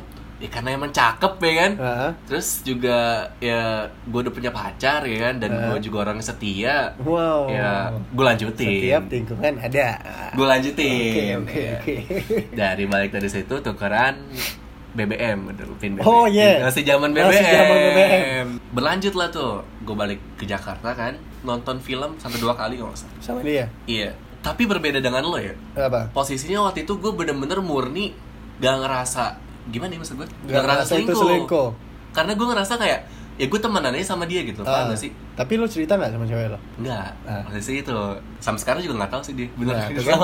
[0.43, 2.11] ya karena emang cakep ya kan Heeh.
[2.27, 2.99] terus juga
[3.39, 5.71] ya gue udah punya pacar ya kan dan Ah.
[5.71, 7.47] gue juga orang setia Wow.
[7.47, 9.89] ya gue lanjutin Setiap lingkungan ada.
[10.29, 11.79] gue lanjutin Oke, oke, ya.
[11.79, 11.95] oke.
[12.53, 14.19] dari balik dari situ tukeran
[14.93, 16.61] BBM udah pin BBM Oh, iya.
[16.61, 17.31] masih zaman BBM.
[17.31, 18.47] Masih zaman BBM.
[18.73, 23.15] berlanjut lah tuh gue balik ke Jakarta kan nonton film sampai dua kali nggak salah
[23.19, 23.71] Sama dia.
[23.85, 26.11] iya tapi berbeda dengan lo ya Apa?
[26.11, 28.11] posisinya waktu itu gue bener-bener murni
[28.59, 31.69] gak ngerasa gimana ya maksud gue Gak ngerasa itu selingkuh.
[32.11, 33.01] karena gue ngerasa kayak
[33.33, 36.13] ya gue temenan aja sama dia gitu Ah, paham gak sih Tapi lu cerita nggak
[36.13, 36.59] sama cewek lo?
[36.77, 37.41] Enggak, Ah.
[37.43, 37.97] posisi itu
[38.37, 40.19] sampai sekarang juga nggak tahu sih dia bener Nah, kan.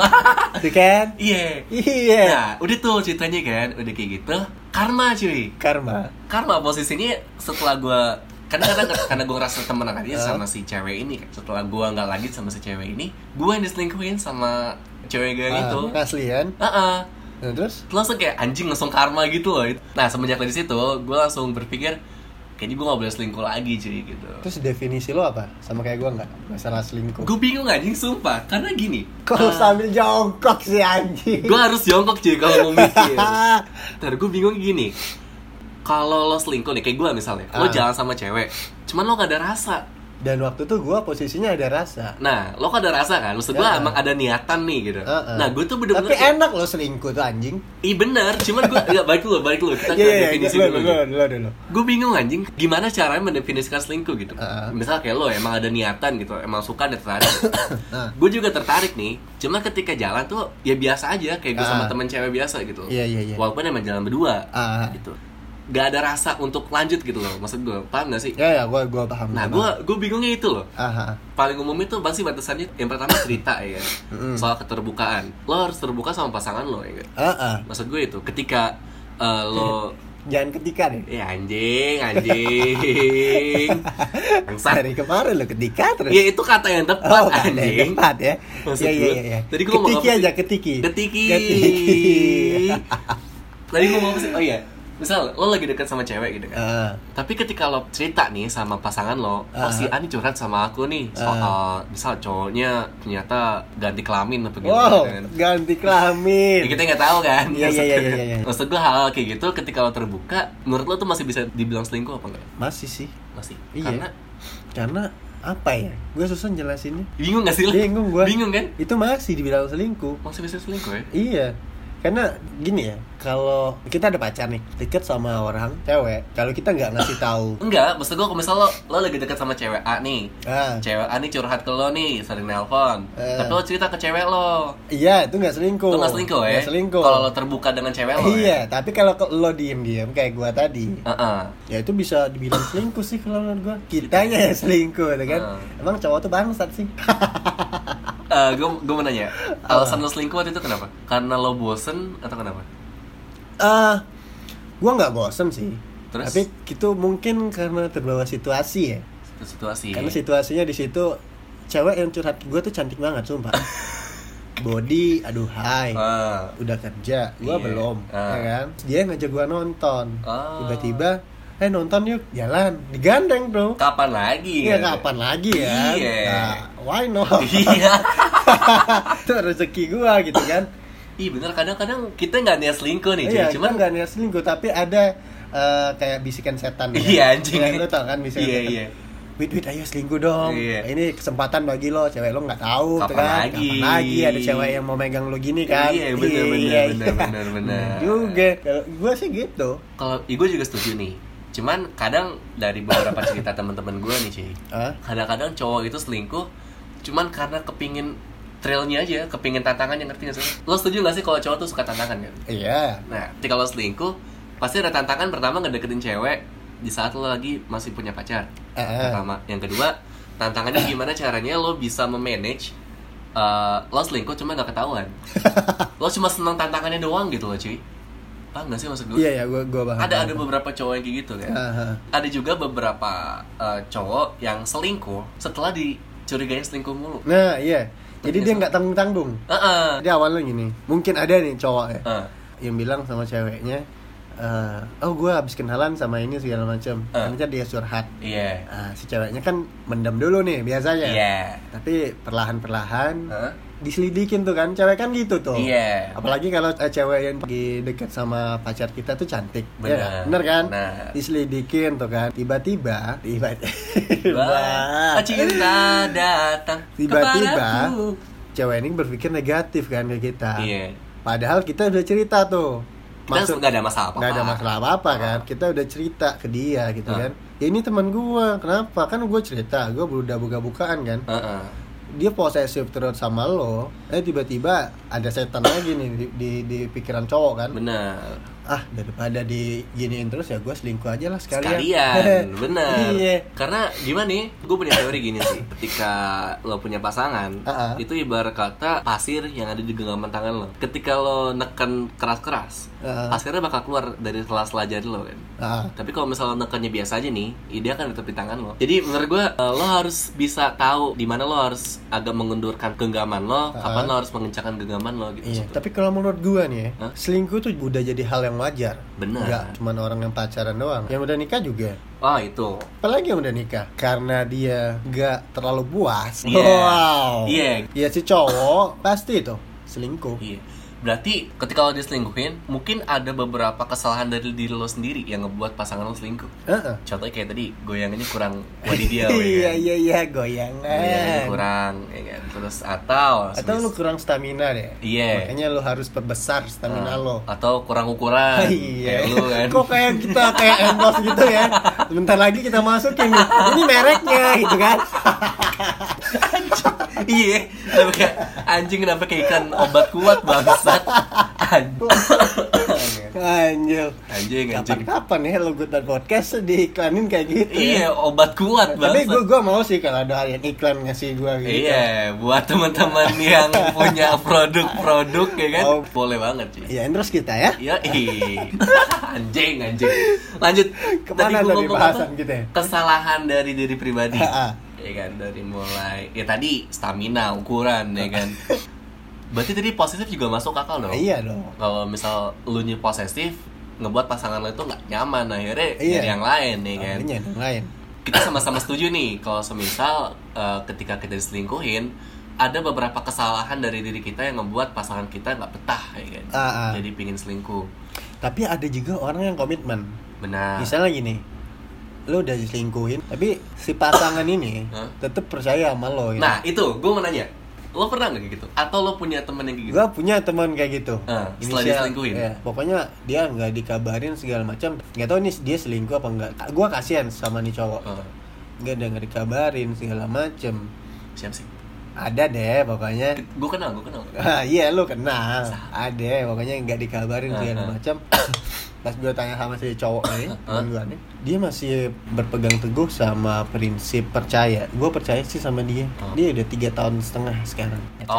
[0.70, 1.06] Kan?
[1.16, 2.22] iya Iya.
[2.28, 4.36] Nah, udah tuh ceritanya kan, udah kayak gitu.
[4.68, 5.48] Karma cuy.
[5.56, 6.12] Karma.
[6.26, 8.00] Karma posisinya setelah gua
[8.46, 10.24] karena karena karena gue ngerasa temenan aja Ah.
[10.28, 11.28] sama si cewek ini kan.
[11.32, 15.64] setelah gua nggak lagi sama si cewek ini gua yang diselingkuhin sama cewek gue Ah,
[15.64, 16.52] itu Asli kan?
[16.54, 16.96] ah ah.
[17.38, 17.86] Nah, terus?
[17.88, 22.02] langsung kayak anjing langsung karma gitu loh nah semenjak dari situ gue langsung berpikir
[22.54, 25.46] kayaknya gue gak boleh selingkuh lagi cuy gitu Terus definisi lo apa?
[25.58, 26.30] Sama kayak gua nggak?
[26.48, 27.22] Masalah selingkuh.
[27.22, 31.42] gue bingung anjing sumpah karena gini Kok lu ah, sambil jongkok sih anjing?
[31.42, 33.14] gue harus jongkok cuy kalau mau mikir
[33.98, 34.90] Ntar gue bingung gini
[35.80, 37.70] Kalau lo selingkuh nih, kayak gue misalnya Lo Ah.
[37.70, 38.50] jalan sama cewek
[38.84, 39.86] Cuman lo gak ada rasa
[40.18, 42.18] Dan waktu itu gua posisinya ada rasa.
[42.18, 43.32] Nah, lo gak ada rasa kan?
[43.32, 43.78] Maksud gue Ya.
[43.78, 45.36] emang ada niatan nih gitu Heeh.
[45.36, 47.56] Nah, gue tuh bener-bener Tapi kayak, enak lo selingkuh tuh anjing.
[47.80, 50.66] Ih bener, cuman gue Gak, baik dulu, baik dulu Kita ke Iya, iya, definisi dulu,
[50.66, 51.06] dulu dulu, gitu.
[51.08, 51.48] dulu, dulu.
[51.70, 54.66] Gue bingung anjing Gimana caranya mendefinisikan selingkuh gitu Heeh.
[54.72, 57.30] Misal kayak lo emang ada niatan gitu Emang suka dan tertarik
[57.94, 58.10] Nah.
[58.12, 61.88] Gue juga tertarik nih Cuma ketika jalan tuh Ya biasa aja Kayak gue sama Ah.
[61.88, 63.36] temen cewek biasa gitu Iya, iya, iya.
[63.36, 64.90] Walaupun emang jalan berdua Ah.
[64.90, 65.14] gitu
[65.68, 68.32] Gak ada rasa untuk lanjut gitu loh Maksud gue, paham gak sih?
[68.32, 69.30] Ya, ya, gua gua paham.
[69.30, 70.64] Nah, gua gue gue bingungnya itu loh.
[70.74, 71.12] Aha.
[71.34, 73.76] Paling umum itu pasti batasannya yang pertama cerita ya,
[74.34, 75.28] soal keterbukaan.
[75.44, 77.04] Lo harus terbuka sama pasangan lo ya.
[77.14, 77.56] Ah, ah.
[77.62, 78.80] Maksud gue itu, ketika
[79.16, 79.92] eh, lo
[80.28, 81.00] Jangan ketika deh.
[81.06, 83.68] ya anjing, anjing,
[84.46, 84.74] bangsat.
[84.78, 86.10] Dari kemarin lo ketika terus.
[86.10, 87.90] Ya itu kata yang tepat Oh, ada yang anjing.
[87.92, 88.34] tepat ya.
[88.62, 89.40] Maksud Iya, iya, gue, iya, iya.
[89.46, 90.16] tadi gua ngomong Ketiki sih?
[90.16, 90.74] aja, ketiki.
[90.82, 91.24] Ketiki.
[91.30, 92.68] Ketiki.
[93.68, 94.30] Tadi gue mau apa sih?
[94.30, 94.58] Oh iya.
[94.98, 98.76] Misal lo lagi deket sama cewek gitu kan Ah, tapi ketika lo cerita nih sama
[98.76, 99.70] pasangan lo oh Ah.
[99.70, 103.38] si Ani curhat sama aku nih soal misal cowoknya ternyata
[103.76, 106.60] ganti kelamin apa gitu wow, kan ganti kelamin.
[106.60, 108.36] Ya, kita nggak tahu kan Iya, iya, iya, iya, iya.
[108.40, 111.82] maksud gue hal, hal kayak gitu ketika lo terbuka menurut lo tuh masih bisa dibilang
[111.82, 113.08] selingkuh apa enggak Masih sih.
[113.32, 113.86] masih Iya.
[113.88, 114.08] karena
[114.70, 115.02] Karena
[115.38, 115.94] apa ya?
[116.12, 117.06] Gue susah jelasinnya.
[117.14, 118.26] bingung gak sih lo Bingung gua.
[118.26, 120.18] bingung kan Itu masih dibilang selingkuh.
[120.20, 121.46] masih bisa selingkuh ya Iya.
[121.98, 126.94] Karena gini ya, kalau kita ada pacar nih, deket sama orang cewek, kalau kita nggak
[126.94, 130.30] ngasih tahu, enggak maksud gue kalau misal lo lo lagi deket sama cewek A nih
[130.46, 133.36] ah, cewek A nih curhat ke lo nih sering nelpon Eh.
[133.36, 135.90] tapi lo cerita ke cewek lo iya itu nggak selingkuh.
[135.90, 137.02] lo nggak selingkuh ya selingkuh.
[137.02, 141.10] kalau lo terbuka dengan cewek lo iya, tapi kalau lo diem-diem kayak gua tadi, ya
[141.10, 141.40] Heeh.
[141.68, 143.76] ya itu bisa dibilang selingkuh sih kalau menurut gua.
[143.90, 145.42] Kitanya yang selingkuh, kan?
[145.42, 145.58] Ah.
[145.82, 146.86] Emang cowok tuh bangsat sih.
[148.28, 149.32] Eh, gue gue mau nanya
[149.64, 152.60] alasan lo selingkuh waktu itu kenapa karena lo bosen atau kenapa
[153.56, 154.06] Ah,
[154.78, 155.74] gua nggak bosen sih.
[156.08, 156.30] Terus?
[156.30, 159.00] Tapi itu mungkin karena terbawa situasi ya.
[159.34, 161.04] Itu situasi Karena situasinya di situ
[161.66, 163.50] cewek yang curhat gue tuh cantik banget sumpah.
[164.58, 165.94] Body, aduh hai.
[165.94, 166.50] Ah.
[166.58, 167.64] Udah kerja, gua Iya.
[167.64, 168.30] belum, Ah.
[168.30, 168.66] ya kan?
[168.84, 170.06] Dia ngajak gua nonton.
[170.22, 170.62] Ah.
[170.62, 171.22] Tiba-tiba,
[171.58, 173.74] "Eh nonton yuk, jalan." Digandeng tuh.
[173.74, 174.84] kapan lagi Iya, ya?
[174.88, 175.78] kapan lagi ya?
[175.92, 176.14] Iya.
[176.24, 177.28] Nah, why not?
[177.52, 177.94] iya
[179.20, 180.64] itu rezeki gua gitu kan.
[181.14, 183.26] Ih bener kadang-kadang kita nggak niat selingkuh nih.
[183.28, 185.18] Iya, cuman nggak niat selingkuh, tapi ada
[185.50, 186.92] eh, kayak bisikan setan.
[186.94, 187.00] ya.
[187.00, 187.58] Iya, anjing.
[187.58, 188.72] Ya, lu tau kan bisikan Iya, setan.
[188.72, 188.86] iya.
[189.68, 190.50] Ayo selingkuh dong.
[190.50, 190.82] Iya.
[190.84, 193.26] Ini kesempatan bagi lo, cewek lo nggak tahu, Kapan kan?
[193.46, 193.70] lagi?
[193.70, 195.90] Kapan lagi ada cewek yang mau megang lo gini kan?
[195.90, 197.14] Iya, bener, bener, Iya, bener, iya.
[197.14, 197.86] bener, bener.
[197.98, 198.48] juga.
[198.58, 199.70] Kalau gue sih gitu.
[199.94, 201.12] kalau gue juga setuju nih
[201.58, 204.50] cuman kadang dari beberapa cerita teman-teman gue nih cuy
[205.02, 206.46] kadang-kadang cowok itu selingkuh
[207.02, 208.14] cuman karena kepingin
[208.58, 210.46] trailnya aja kepingin tantangan yang ngerti gak sih?
[210.62, 212.98] Lo setuju gak sih kalau cowok tuh suka tantangan kan Iya.
[213.06, 214.14] nah ketika lo selingkuh
[214.58, 216.42] pasti ada tantangan pertama ngedeketin cewek
[216.78, 219.10] di saat lo lagi masih punya pacar Eh, eh.
[219.10, 219.38] pertama.
[219.46, 219.98] Yang kedua
[220.38, 222.70] tantangannya gimana caranya lo bisa memanage
[223.32, 225.06] eh, lo selingkuh cuma gak ketahuan?
[225.98, 227.74] Lo cuma seneng tantangannya doang gitu loh cuy
[228.48, 229.98] paham gak sih maksud gue Iya ya, gue gue paham.
[229.98, 231.86] ada ada beberapa cowok yang kayak gitu kan Aha.
[232.10, 233.12] ada juga beberapa
[233.56, 237.86] eh, cowok yang selingkuh setelah dicurigain selingkuh mulu Nah, iya.
[238.18, 239.30] Jadi dia nggak tanggung tanggung.
[239.46, 240.02] Heeh.
[240.02, 242.24] Jadi awalnya gini, mungkin ada nih cowok ya Heeh.
[242.60, 243.78] yang bilang sama ceweknya,
[244.34, 246.98] eh, oh gue habis kenalan sama ini segala macam.
[247.04, 247.14] Eh.
[247.14, 248.06] Ternyata dia curhat.
[248.18, 251.06] iya Ah, si ceweknya kan mendem dulu nih biasanya.
[251.06, 251.38] iya
[251.70, 253.52] Tapi perlahan-perlahan Hah?
[253.78, 255.54] Diselidikin tuh kan, cewek kan gitu tuh.
[255.54, 256.12] Iya.
[256.12, 259.64] Apalagi kalau eh, cewek yang lagi deket sama pacar kita tuh cantik.
[259.78, 259.98] Bener.
[259.98, 260.64] Ya, bener kan?
[260.66, 261.10] Bener.
[261.12, 262.28] Diselidikin tuh kan.
[262.30, 264.46] Tiba-tiba, tiba-tiba,
[265.22, 265.76] cinta
[266.08, 267.68] datang tiba-tiba
[268.52, 270.58] cewek ini berpikir negatif kan ke kita.
[270.58, 270.90] Iya.
[271.22, 272.82] Padahal kita udah cerita tuh.
[273.28, 274.18] Kita nggak ada masalah apa-apa.
[274.18, 275.38] nggak ada masalah apa-apa kan.
[275.44, 277.28] Kita udah cerita ke dia gitu Ah.
[277.28, 277.30] kan.
[277.58, 279.06] Ya ini teman gua, kenapa?
[279.06, 281.20] Kan gua cerita, gua udah buka-bukaan kan.
[281.28, 281.62] Heeh.
[282.16, 283.92] Dia posesif terus sama lo.
[284.08, 287.70] Eh tiba-tiba ada setan lagi nih di, di, di pikiran cowok kan.
[287.74, 288.16] bener
[288.68, 291.72] Ah, daripada diginiin terus ya gua selingkuh aja lah sekalian.
[291.72, 293.34] sekalian bener Iya.
[293.52, 296.12] karena gimana nih gue punya teori gini sih ketika
[296.62, 297.92] lo punya pasangan Ah, ah.
[297.96, 303.30] itu ibarat kata pasir yang ada di genggaman tangan lo ketika lo neken keras-keras Ah.
[303.30, 307.26] pasirnya bakal keluar dari sela-sela jari lo kan Ah, tapi kalau misalnya nekennya biasa aja
[307.26, 308.72] nih, ide akan tetap di tangan lo.
[308.76, 313.42] Jadi menurut gue, eh, lo harus bisa tahu di mana lo harus agak mengundurkan genggaman
[313.42, 315.50] lo, kapan lo harus mengencangkan genggaman lo gitu.
[315.50, 317.10] Iya, tapi kalau menurut gua nih ya, Hah?
[317.12, 318.98] selingkuh tuh udah jadi hal yang wajar.
[319.16, 319.42] Benar.
[319.46, 321.04] Enggak cuma orang yang pacaran doang.
[321.06, 321.90] Yang udah nikah juga.
[322.18, 322.74] Oh itu.
[322.98, 326.58] Apalagi yang udah nikah Karena dia nggak terlalu puas Iya.
[326.58, 327.86] Wow Iya.
[327.94, 329.54] Ya si cowok pasti tuh
[329.86, 330.58] Selingkuh Iya.
[330.98, 336.02] Berarti ketika lo diselingkuhin, mungkin ada beberapa kesalahan dari diri lo sendiri yang ngebuat pasangan
[336.02, 336.50] lo selingkuh.
[336.66, 336.94] Heeh.
[337.06, 339.78] Contohnya kayak tadi, goyangannya kurang wadidiau ya Iya kan?
[339.78, 342.40] iya iya Goyangannya goyangan kurang, ya kan?
[342.48, 345.46] Terus atau Atau lu kurang stamina deh Iya.
[345.46, 349.84] Makanya lu harus perbesar stamina Ah, lo atau kurang ukuran Iya kayak lu kan Kok
[349.86, 351.64] kayak kita kayak endorse gitu ya
[352.10, 354.98] Sebentar lagi kita masukin nih Ini mereknya gitu kan
[357.28, 358.34] iya kenapa kayak
[358.66, 360.38] anjing kenapa kayak ikan obat kuat
[360.88, 362.08] bangsat
[363.38, 367.84] anjing anjing anjing Kapan-kapan ya lo Good Podcast diiklanin kayak gitu ya.
[368.00, 371.52] iya obat kuat Tapi bangsat gue gua mau sih kalau ada yang iklan ngasih gue
[371.62, 371.70] gitu.
[371.84, 376.00] iya buat teman-teman yang punya produk-produk ya kan Oh.
[376.08, 377.70] boleh banget sih Ya endorse kita ya.
[377.78, 378.00] Iya,
[379.36, 380.08] anjing, anjing.
[380.56, 380.88] Lanjut.
[381.22, 382.38] Ke mana tadi ngomong bahasan apa?
[382.38, 382.64] kita ya?
[382.72, 384.40] Kesalahan dari diri pribadi.
[384.42, 384.68] Ha-ha.
[384.98, 388.48] ya kan dari mulai ya tadi stamina, ukuran ya kan.
[389.48, 391.10] Berarti tadi positif juga masuk akal dong.
[391.10, 391.64] Iya dong.
[391.74, 393.56] Kalau misal lu nya posesif,
[393.98, 396.20] ngebuat pasangan lo itu nggak nyaman akhirnya Iya.
[396.28, 397.82] yang lain nih kan Akhirnya yang lain
[398.22, 400.16] kita sama-sama setuju nih kalau semisal
[400.52, 402.12] eh, ketika kita diselingkuhin
[402.54, 406.60] ada beberapa kesalahan dari diri kita yang membuat pasangan kita nggak betah ya kan Ah,
[406.60, 406.90] ah.
[406.94, 407.88] jadi pingin selingkuh
[408.38, 410.06] tapi ada juga orang yang komitmen
[410.38, 411.42] benar misalnya gini
[412.28, 415.08] lo udah diselingkuhin tapi si pasangan ini Hah?
[415.18, 416.38] tetap percaya sama lo ya.
[416.38, 417.48] nah itu gue mau nanya
[417.98, 418.66] lo pernah nggak kayak gitu?
[418.72, 419.96] Atau lo punya temen yang kayak gitu?
[419.98, 421.14] Gue punya teman kayak gitu.
[421.26, 422.34] Ah, setelah Inisial- diselingkuhin?
[422.38, 424.94] ya, pokoknya dia nggak dikabarin segala macam.
[425.18, 428.02] Nggak tahu nih dia selingkuh apa enggak gue kasihan sama nih cowok.
[428.06, 428.24] Eh,
[428.78, 430.86] nggak ada nggak dikabarin segala macam.
[431.34, 431.66] Siapa sih
[432.18, 433.38] ada deh pokoknya.
[433.54, 434.22] Gue kenal gue kenal.
[434.34, 435.62] Ah, iya lu kenal.
[435.88, 437.88] Ada pokoknya nggak dikabarin segala Ah, ah.
[437.94, 438.16] macam.
[438.98, 444.26] Pas gue tanya sama si cowok ini gue nih dia masih berpegang teguh sama prinsip
[444.34, 444.90] percaya.
[444.90, 446.10] Gue percaya sih sama dia.
[446.34, 448.34] Dia udah tiga tahun setengah sekarang oh.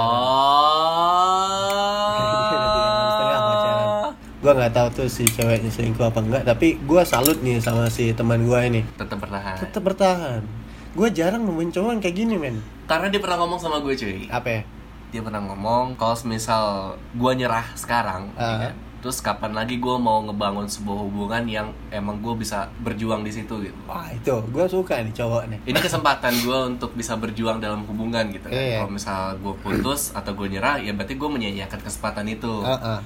[4.43, 8.11] Gue nggak tahu tuh si ceweknya selingkuh apa enggak tapi gue salut nih sama si
[8.11, 8.81] teman gue ini.
[8.99, 9.55] Tetap bertahan.
[9.63, 10.58] Tetap bertahan
[10.91, 14.25] gue jarang nemuin cowok yang kayak gini men karena dia pernah ngomong sama gue cuy
[14.27, 14.61] apa ya?
[15.09, 16.63] dia pernah ngomong kalau misal
[17.11, 18.59] gue nyerah sekarang ya Ah.
[18.63, 18.73] kan?
[18.99, 23.55] terus kapan lagi gue mau ngebangun sebuah hubungan yang emang gue bisa berjuang di situ
[23.61, 27.85] gitu wah itu gue suka nih cowok nih ini kesempatan gue untuk bisa berjuang dalam
[27.85, 28.77] hubungan gitu kan Iya.
[28.77, 32.99] kalau misal gue putus atau gue nyerah ya berarti gue menyanyiakan kesempatan itu Ah, ah.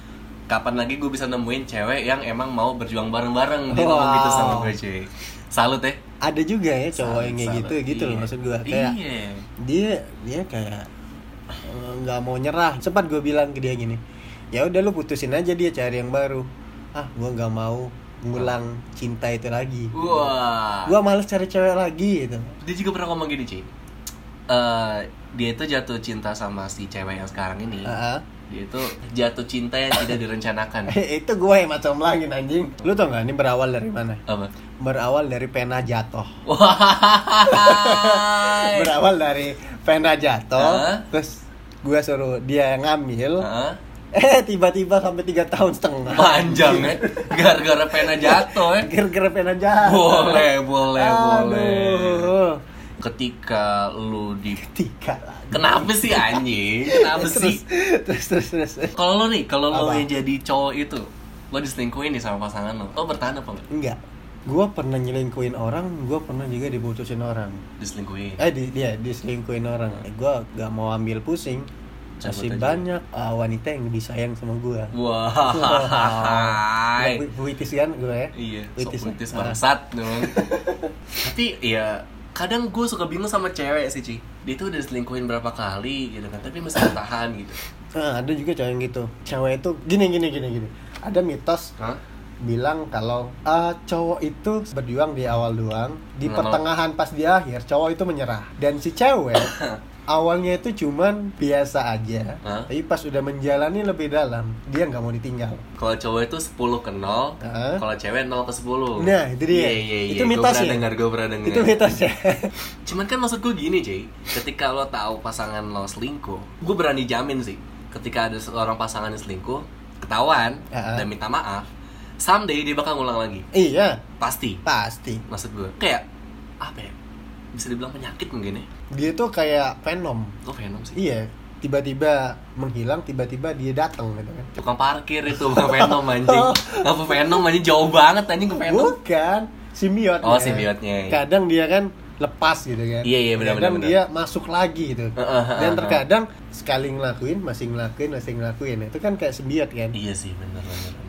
[0.44, 4.16] kapan lagi gue bisa nemuin cewek yang emang mau berjuang bareng-bareng dia ngomong Wow.
[4.18, 5.00] gitu sama gue cuy
[5.46, 8.22] salut ya ada juga ya cowok yang kayak gitu gitu loh iya.
[8.22, 9.18] maksud gue kayak iya.
[9.66, 9.90] dia
[10.24, 10.84] dia kayak
[11.50, 12.80] eh, nggak mau nyerah.
[12.80, 13.96] Sempat gue bilang ke dia gini
[14.54, 16.46] ya udah lu putusin aja dia cari yang baru.
[16.94, 17.90] Ah gue nggak mau
[18.24, 19.90] ngulang cinta itu lagi.
[19.92, 20.86] Wah.
[20.88, 22.38] Gue males cari cewek lagi gitu.
[22.64, 23.62] Dia juga pernah ngomong gini cuy
[24.44, 24.98] Eh,
[25.40, 27.80] dia itu jatuh cinta sama si cewek yang sekarang ini.
[27.84, 28.18] Ah, ah.
[28.52, 28.80] dia itu
[29.16, 30.92] jatuh cinta yang tidak direncanakan.
[30.92, 32.68] Itu gue yang macam lagi anjing.
[32.84, 34.14] Lu tau nggak ini berawal dari mana?
[34.28, 34.46] Apa
[34.84, 36.28] berawal dari pena jatuh.
[38.84, 40.96] Berawal dari pena jatuh Hah?
[41.08, 41.40] terus
[41.80, 43.40] gue suruh dia ngambil.
[43.40, 43.72] Hah?
[44.14, 46.14] eh tiba-tiba sampai tiga tahun setengah.
[46.14, 46.94] Panjang ya
[47.34, 49.90] gara-gara pena jatuh ya gara-gara pena jatuh.
[49.90, 51.74] Boleh boleh boleh.
[52.20, 52.52] Aduh.
[53.04, 56.88] ketika lu di tiga lah kenapa sih anjing?
[56.88, 57.60] Kenapa sih?
[58.00, 58.96] terus terus terus, terus.
[58.96, 61.00] kalau lo nih kalau yang jadi cowok itu
[61.52, 63.66] lo diselingkuhin nih sama pasangan lo lo bertahan apa enggak?
[63.68, 63.98] Enggak
[64.44, 67.50] gue pernah nyelingkuin orang gue pernah juga diputusin orang.
[67.80, 69.92] Diselingkuhin eh di, dia diselingkuin orang.
[70.04, 71.64] Eh, gue gak mau ambil pusing.
[72.14, 72.62] Cabut masih aja.
[72.62, 75.34] banyak uh, wanita yang lebih sayang sama gue wah.
[77.34, 78.28] Puitis kan gue ya?
[78.38, 79.36] Iya Puitis, sok puitis ah.
[79.42, 80.22] bangsat memang
[81.34, 84.16] tapi ya kadang gue suka bingung sama cewek sih Ci.
[84.42, 86.42] Dia tuh udah diselingkuhin berapa kali gitu kan.
[86.42, 87.52] Tapi masih bertahan gitu.
[87.94, 89.02] Nah, ada juga cewek yang gitu.
[89.22, 90.68] Cewek itu gini gini gini gini.
[90.98, 91.94] Ada mitos Hah?
[92.44, 97.64] Bilang kalau uh, cowok itu berjuang di awal doang di Lama- pertengahan pas di akhir
[97.64, 99.34] cowok itu menyerah dan si cewek
[100.06, 102.62] awalnya itu cuman biasa aja Hah?
[102.62, 106.90] tapi pas udah menjalani lebih dalam dia nggak mau ditinggal kalau cowok itu 10 ke
[106.92, 107.74] 0 Heeh.
[107.80, 109.56] kalau cewek 0 ke 10 Nah, itu dia.
[109.58, 110.14] iya, iya, iya.
[110.14, 110.68] Itu mitos ya?
[110.68, 112.12] dengar gue pernah dengar itu mitos ya
[112.86, 117.40] Cuman kan maksud gue gini cuy Ketika lo tahu pasangan lo selingkuh Gue berani jamin
[117.40, 117.56] sih
[117.88, 119.64] Ketika ada seorang pasangan yang selingkuh
[119.98, 121.00] Ketahuan Ya.
[121.00, 121.64] Dan minta maaf
[122.14, 123.40] Someday dia bakal ngulang lagi.
[123.50, 123.98] Iya.
[124.22, 124.56] Pasti.
[124.62, 125.18] Pasti.
[125.26, 126.06] Maksud gue Kayak
[126.62, 126.92] Apa ya
[127.52, 128.64] Bisa dibilang penyakit mungkin ya?
[128.94, 130.26] Dia tuh kayak venom.
[130.46, 130.94] Lo venom sih?
[131.10, 131.26] Iya
[131.64, 134.44] tiba-tiba menghilang tiba-tiba dia datang gitu kan.
[134.52, 136.44] Tukang parkir itu Bukan venom anjing.
[136.92, 137.64] Apa venom anjing?
[137.64, 139.00] Jauh banget anjing ke venom.
[139.00, 141.08] Bukan simbiot Oh, simbiotnya.
[141.08, 141.88] kadang dia kan
[142.20, 143.02] lepas gitu kan.
[143.02, 145.08] Iya, iya, benar, kadang benar, dia masuk lagi gitu.
[145.58, 148.78] Dan terkadang sekali ngelakuin masih ngelakuin masih ngelakuin.
[148.92, 149.90] Itu kan kayak simbiot kan.
[149.90, 151.03] Iya sih bener bener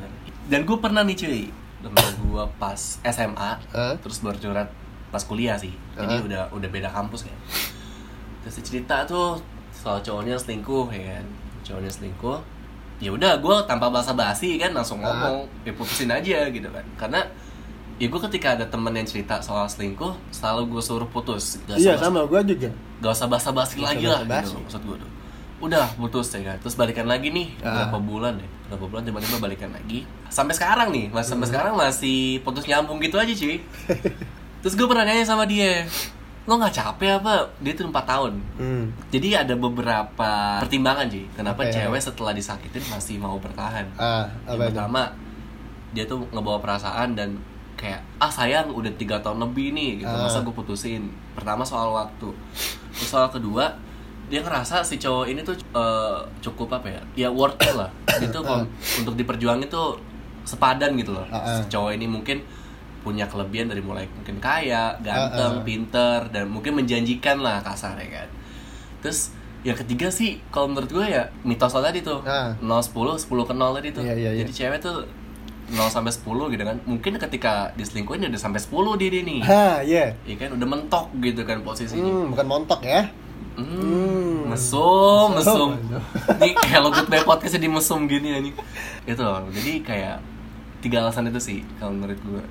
[0.46, 1.42] Dan gue pernah nih cuy.
[1.86, 3.94] Temen gue pas SMA Hah?
[4.02, 4.70] Terus baru curhat
[5.14, 5.74] pas kuliah sih.
[5.94, 6.26] Jadi Hah?
[6.26, 7.38] udah udah beda kampus kan
[8.42, 9.38] Terus cerita tuh
[9.70, 11.26] Soal cowoknya selingkuh ya kan.
[11.62, 12.40] Cowoknya selingkuh.
[12.98, 16.86] Ya udah gue tanpa basa-basi kan langsung ngomong ya putusin aja gitu kan.
[16.98, 17.22] Karena
[18.02, 21.62] ya gue ketika ada temen yang cerita soal selingkuh selalu gue suruh putus.
[21.70, 22.72] Gak iya sama gua juga.
[23.04, 25.12] Gak usah basa-basi Gak usah lagi lah gitu maksud gue tuh.
[25.62, 26.58] Udah putus ya kan.
[26.66, 27.86] Terus balikan lagi nih Ah.
[27.86, 30.04] berapa bulan ya berapa bulan tiba-tiba balikan lagi.
[30.28, 33.62] Sampai sekarang nih mas sampai sekarang masih putus nyambung gitu aja cuy.
[34.62, 35.86] Terus gue pernah nanya sama dia
[36.46, 37.50] lo nggak capek apa?
[37.58, 38.34] Dia tuh 4 tahun.
[38.58, 38.86] Hmm.
[39.10, 41.90] jadi ada beberapa pertimbangan cuy kenapa Apa ya?
[41.90, 43.86] cewek setelah disakitin masih mau bertahan?
[43.98, 45.14] Ah yang pertama
[45.94, 47.40] dia tuh ngebawa perasaan dan
[47.76, 50.10] kayak ah sayang udah tiga tahun lebih nih gitu.
[50.10, 50.26] Ah.
[50.26, 51.10] masa gue putusin?
[51.34, 52.30] Pertama soal waktu.
[52.94, 53.74] Terus soal kedua
[54.26, 57.02] dia ngerasa si cowok ini tuh eh, cukup apa ya?
[57.16, 57.90] Ya worth it lah.
[58.34, 58.66] Tuh kalau
[58.98, 60.00] untuk diperjuangin tuh
[60.48, 61.26] sepadan gitu loh.
[61.30, 61.58] Ah, ah.
[61.62, 62.42] Si cowok ini mungkin
[63.06, 65.66] punya kelebihan dari mulai mungkin kaya ganteng Ah, ah.
[65.66, 68.30] pinter dan mungkin menjanjikan lah kasar ya kan.
[69.06, 69.30] Terus
[69.62, 72.26] yang ketiga sih kalau menurut gue ya mitos lo tadi tuh.
[72.26, 72.58] Ah.
[72.58, 74.02] 0 10 10 ke 0 tadi tuh.
[74.02, 74.42] Iya, iya, iya.
[74.42, 75.06] jadi cewek tuh
[75.70, 76.78] 0 sampai 10 gitu kan.
[76.90, 79.40] Mungkin ketika diselingkuhin ya udah sampai 10 dia, dia nih.
[79.46, 80.06] Ha iya.
[80.26, 80.58] Ya kan?
[80.58, 82.02] Udah mentok gitu kan posisinya.
[82.02, 83.06] Hmm, bukan montok ya
[83.56, 85.70] Hmm, mesum, mesum.
[86.36, 88.54] Ini kayak lo good podcast di mesum gini ya nih.
[89.04, 89.48] Gitu loh.
[89.50, 90.20] Jadi kayak
[90.80, 92.44] tiga alasan itu sih kalau menurut gue.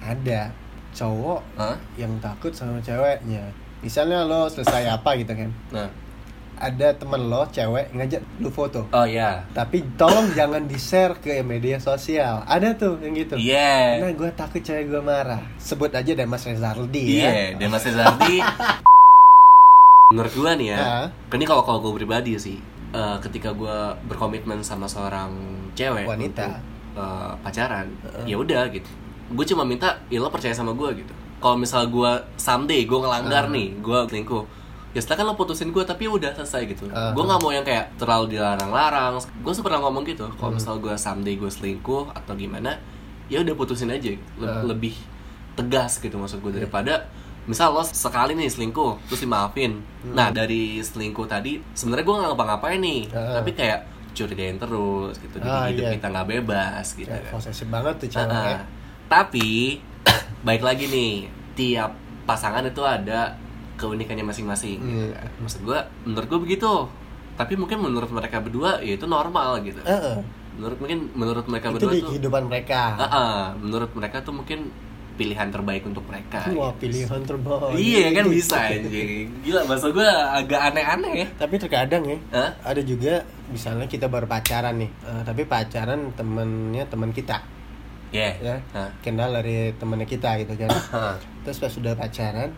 [0.00, 0.52] ada
[0.92, 1.76] cowok Hah?
[1.96, 5.88] yang takut sama ceweknya misalnya lo selesai apa gitu kan Nah.
[6.54, 9.48] ada temen lo cewek ngajak lu foto Oh iya.
[9.50, 14.00] tapi tolong jangan di share ke media sosial ada tuh yang gitu Iya.
[14.00, 15.40] Nah, gue takut cewek gue marah.
[15.56, 17.46] Sebut aja deh Mas Rezardi Iya, ya.
[17.58, 18.38] dan Mas Rezardi
[20.14, 20.78] menurut gue nih ya.
[20.78, 21.06] Ah.
[21.28, 22.56] Ini kalau kalau gue pribadi sih,
[22.90, 25.34] eh, ketika gue berkomitmen sama seorang
[25.74, 26.46] cewek Wanita.
[26.46, 26.54] untuk,
[26.96, 28.30] eh, pacaran, Heeh.
[28.30, 28.86] ya udah gitu.
[29.26, 31.10] Gue cuma minta, ya lo percaya sama gue gitu.
[31.36, 33.52] Kalau misal gue someday gue ngelanggar Ah.
[33.52, 34.44] nih, gue selingkuh,
[34.90, 36.86] ya silakan lo putusin gue tapi udah selesai gitu.
[36.88, 37.10] Ah.
[37.10, 39.18] Gue nggak mau yang kayak terlalu dilarang-larang.
[39.42, 40.56] Gue pernah ngomong gitu, kalau Hmm.
[40.56, 42.78] misal gue someday gue selingkuh atau gimana,
[43.26, 44.14] ya udah putusin aja.
[44.38, 44.62] Le- Ah.
[44.62, 44.94] lebih
[45.54, 46.58] tegas gitu maksud gue Iya.
[46.62, 47.06] daripada
[47.44, 50.12] misal lo sekali nih selingkuh terus dimaafin Hmm.
[50.12, 53.38] nah dari selingkuh tadi sebenarnya gue nggak ngapa-ngapain nih Ah.
[53.38, 53.80] tapi kayak
[54.12, 55.92] curigain terus gitu jadi Ah, hidup iya.
[55.92, 58.30] kita nggak bebas gitu Ya, kan posesif banget tuh cewek.
[58.30, 58.60] ya.
[59.06, 59.80] tapi
[60.46, 61.12] baik lagi nih
[61.54, 61.92] tiap
[62.24, 63.36] pasangan itu ada
[63.74, 65.12] keunikannya masing-masing gitu Hmm.
[65.14, 65.28] kan.
[65.38, 66.72] maksud gue menurut gue begitu
[67.34, 70.22] tapi mungkin menurut mereka berdua ya itu normal gitu Heeh.
[70.54, 72.80] menurut mungkin menurut mereka Itu berdua di tuh kehidupan mereka.
[72.96, 73.44] Ah.
[73.56, 74.70] menurut mereka tuh mungkin
[75.14, 76.42] pilihan terbaik untuk mereka.
[76.52, 76.90] Wah, gitu.
[76.90, 77.74] pilihan terbaik.
[77.78, 79.30] Iya kan bisa anjing.
[79.46, 81.26] Gila bahasa gue agak aneh-aneh ya.
[81.38, 82.50] Tapi terkadang ya, Hah?
[82.66, 87.38] ada juga misalnya kita baru pacaran nih, eh, tapi pacaran temennya teman kita,
[88.14, 88.34] Yeah.
[88.38, 88.90] ya, Hah?
[89.02, 90.70] kenal dari temennya kita gitu kan.
[90.94, 91.14] Hah.
[91.46, 92.50] Terus pas sudah pacaran,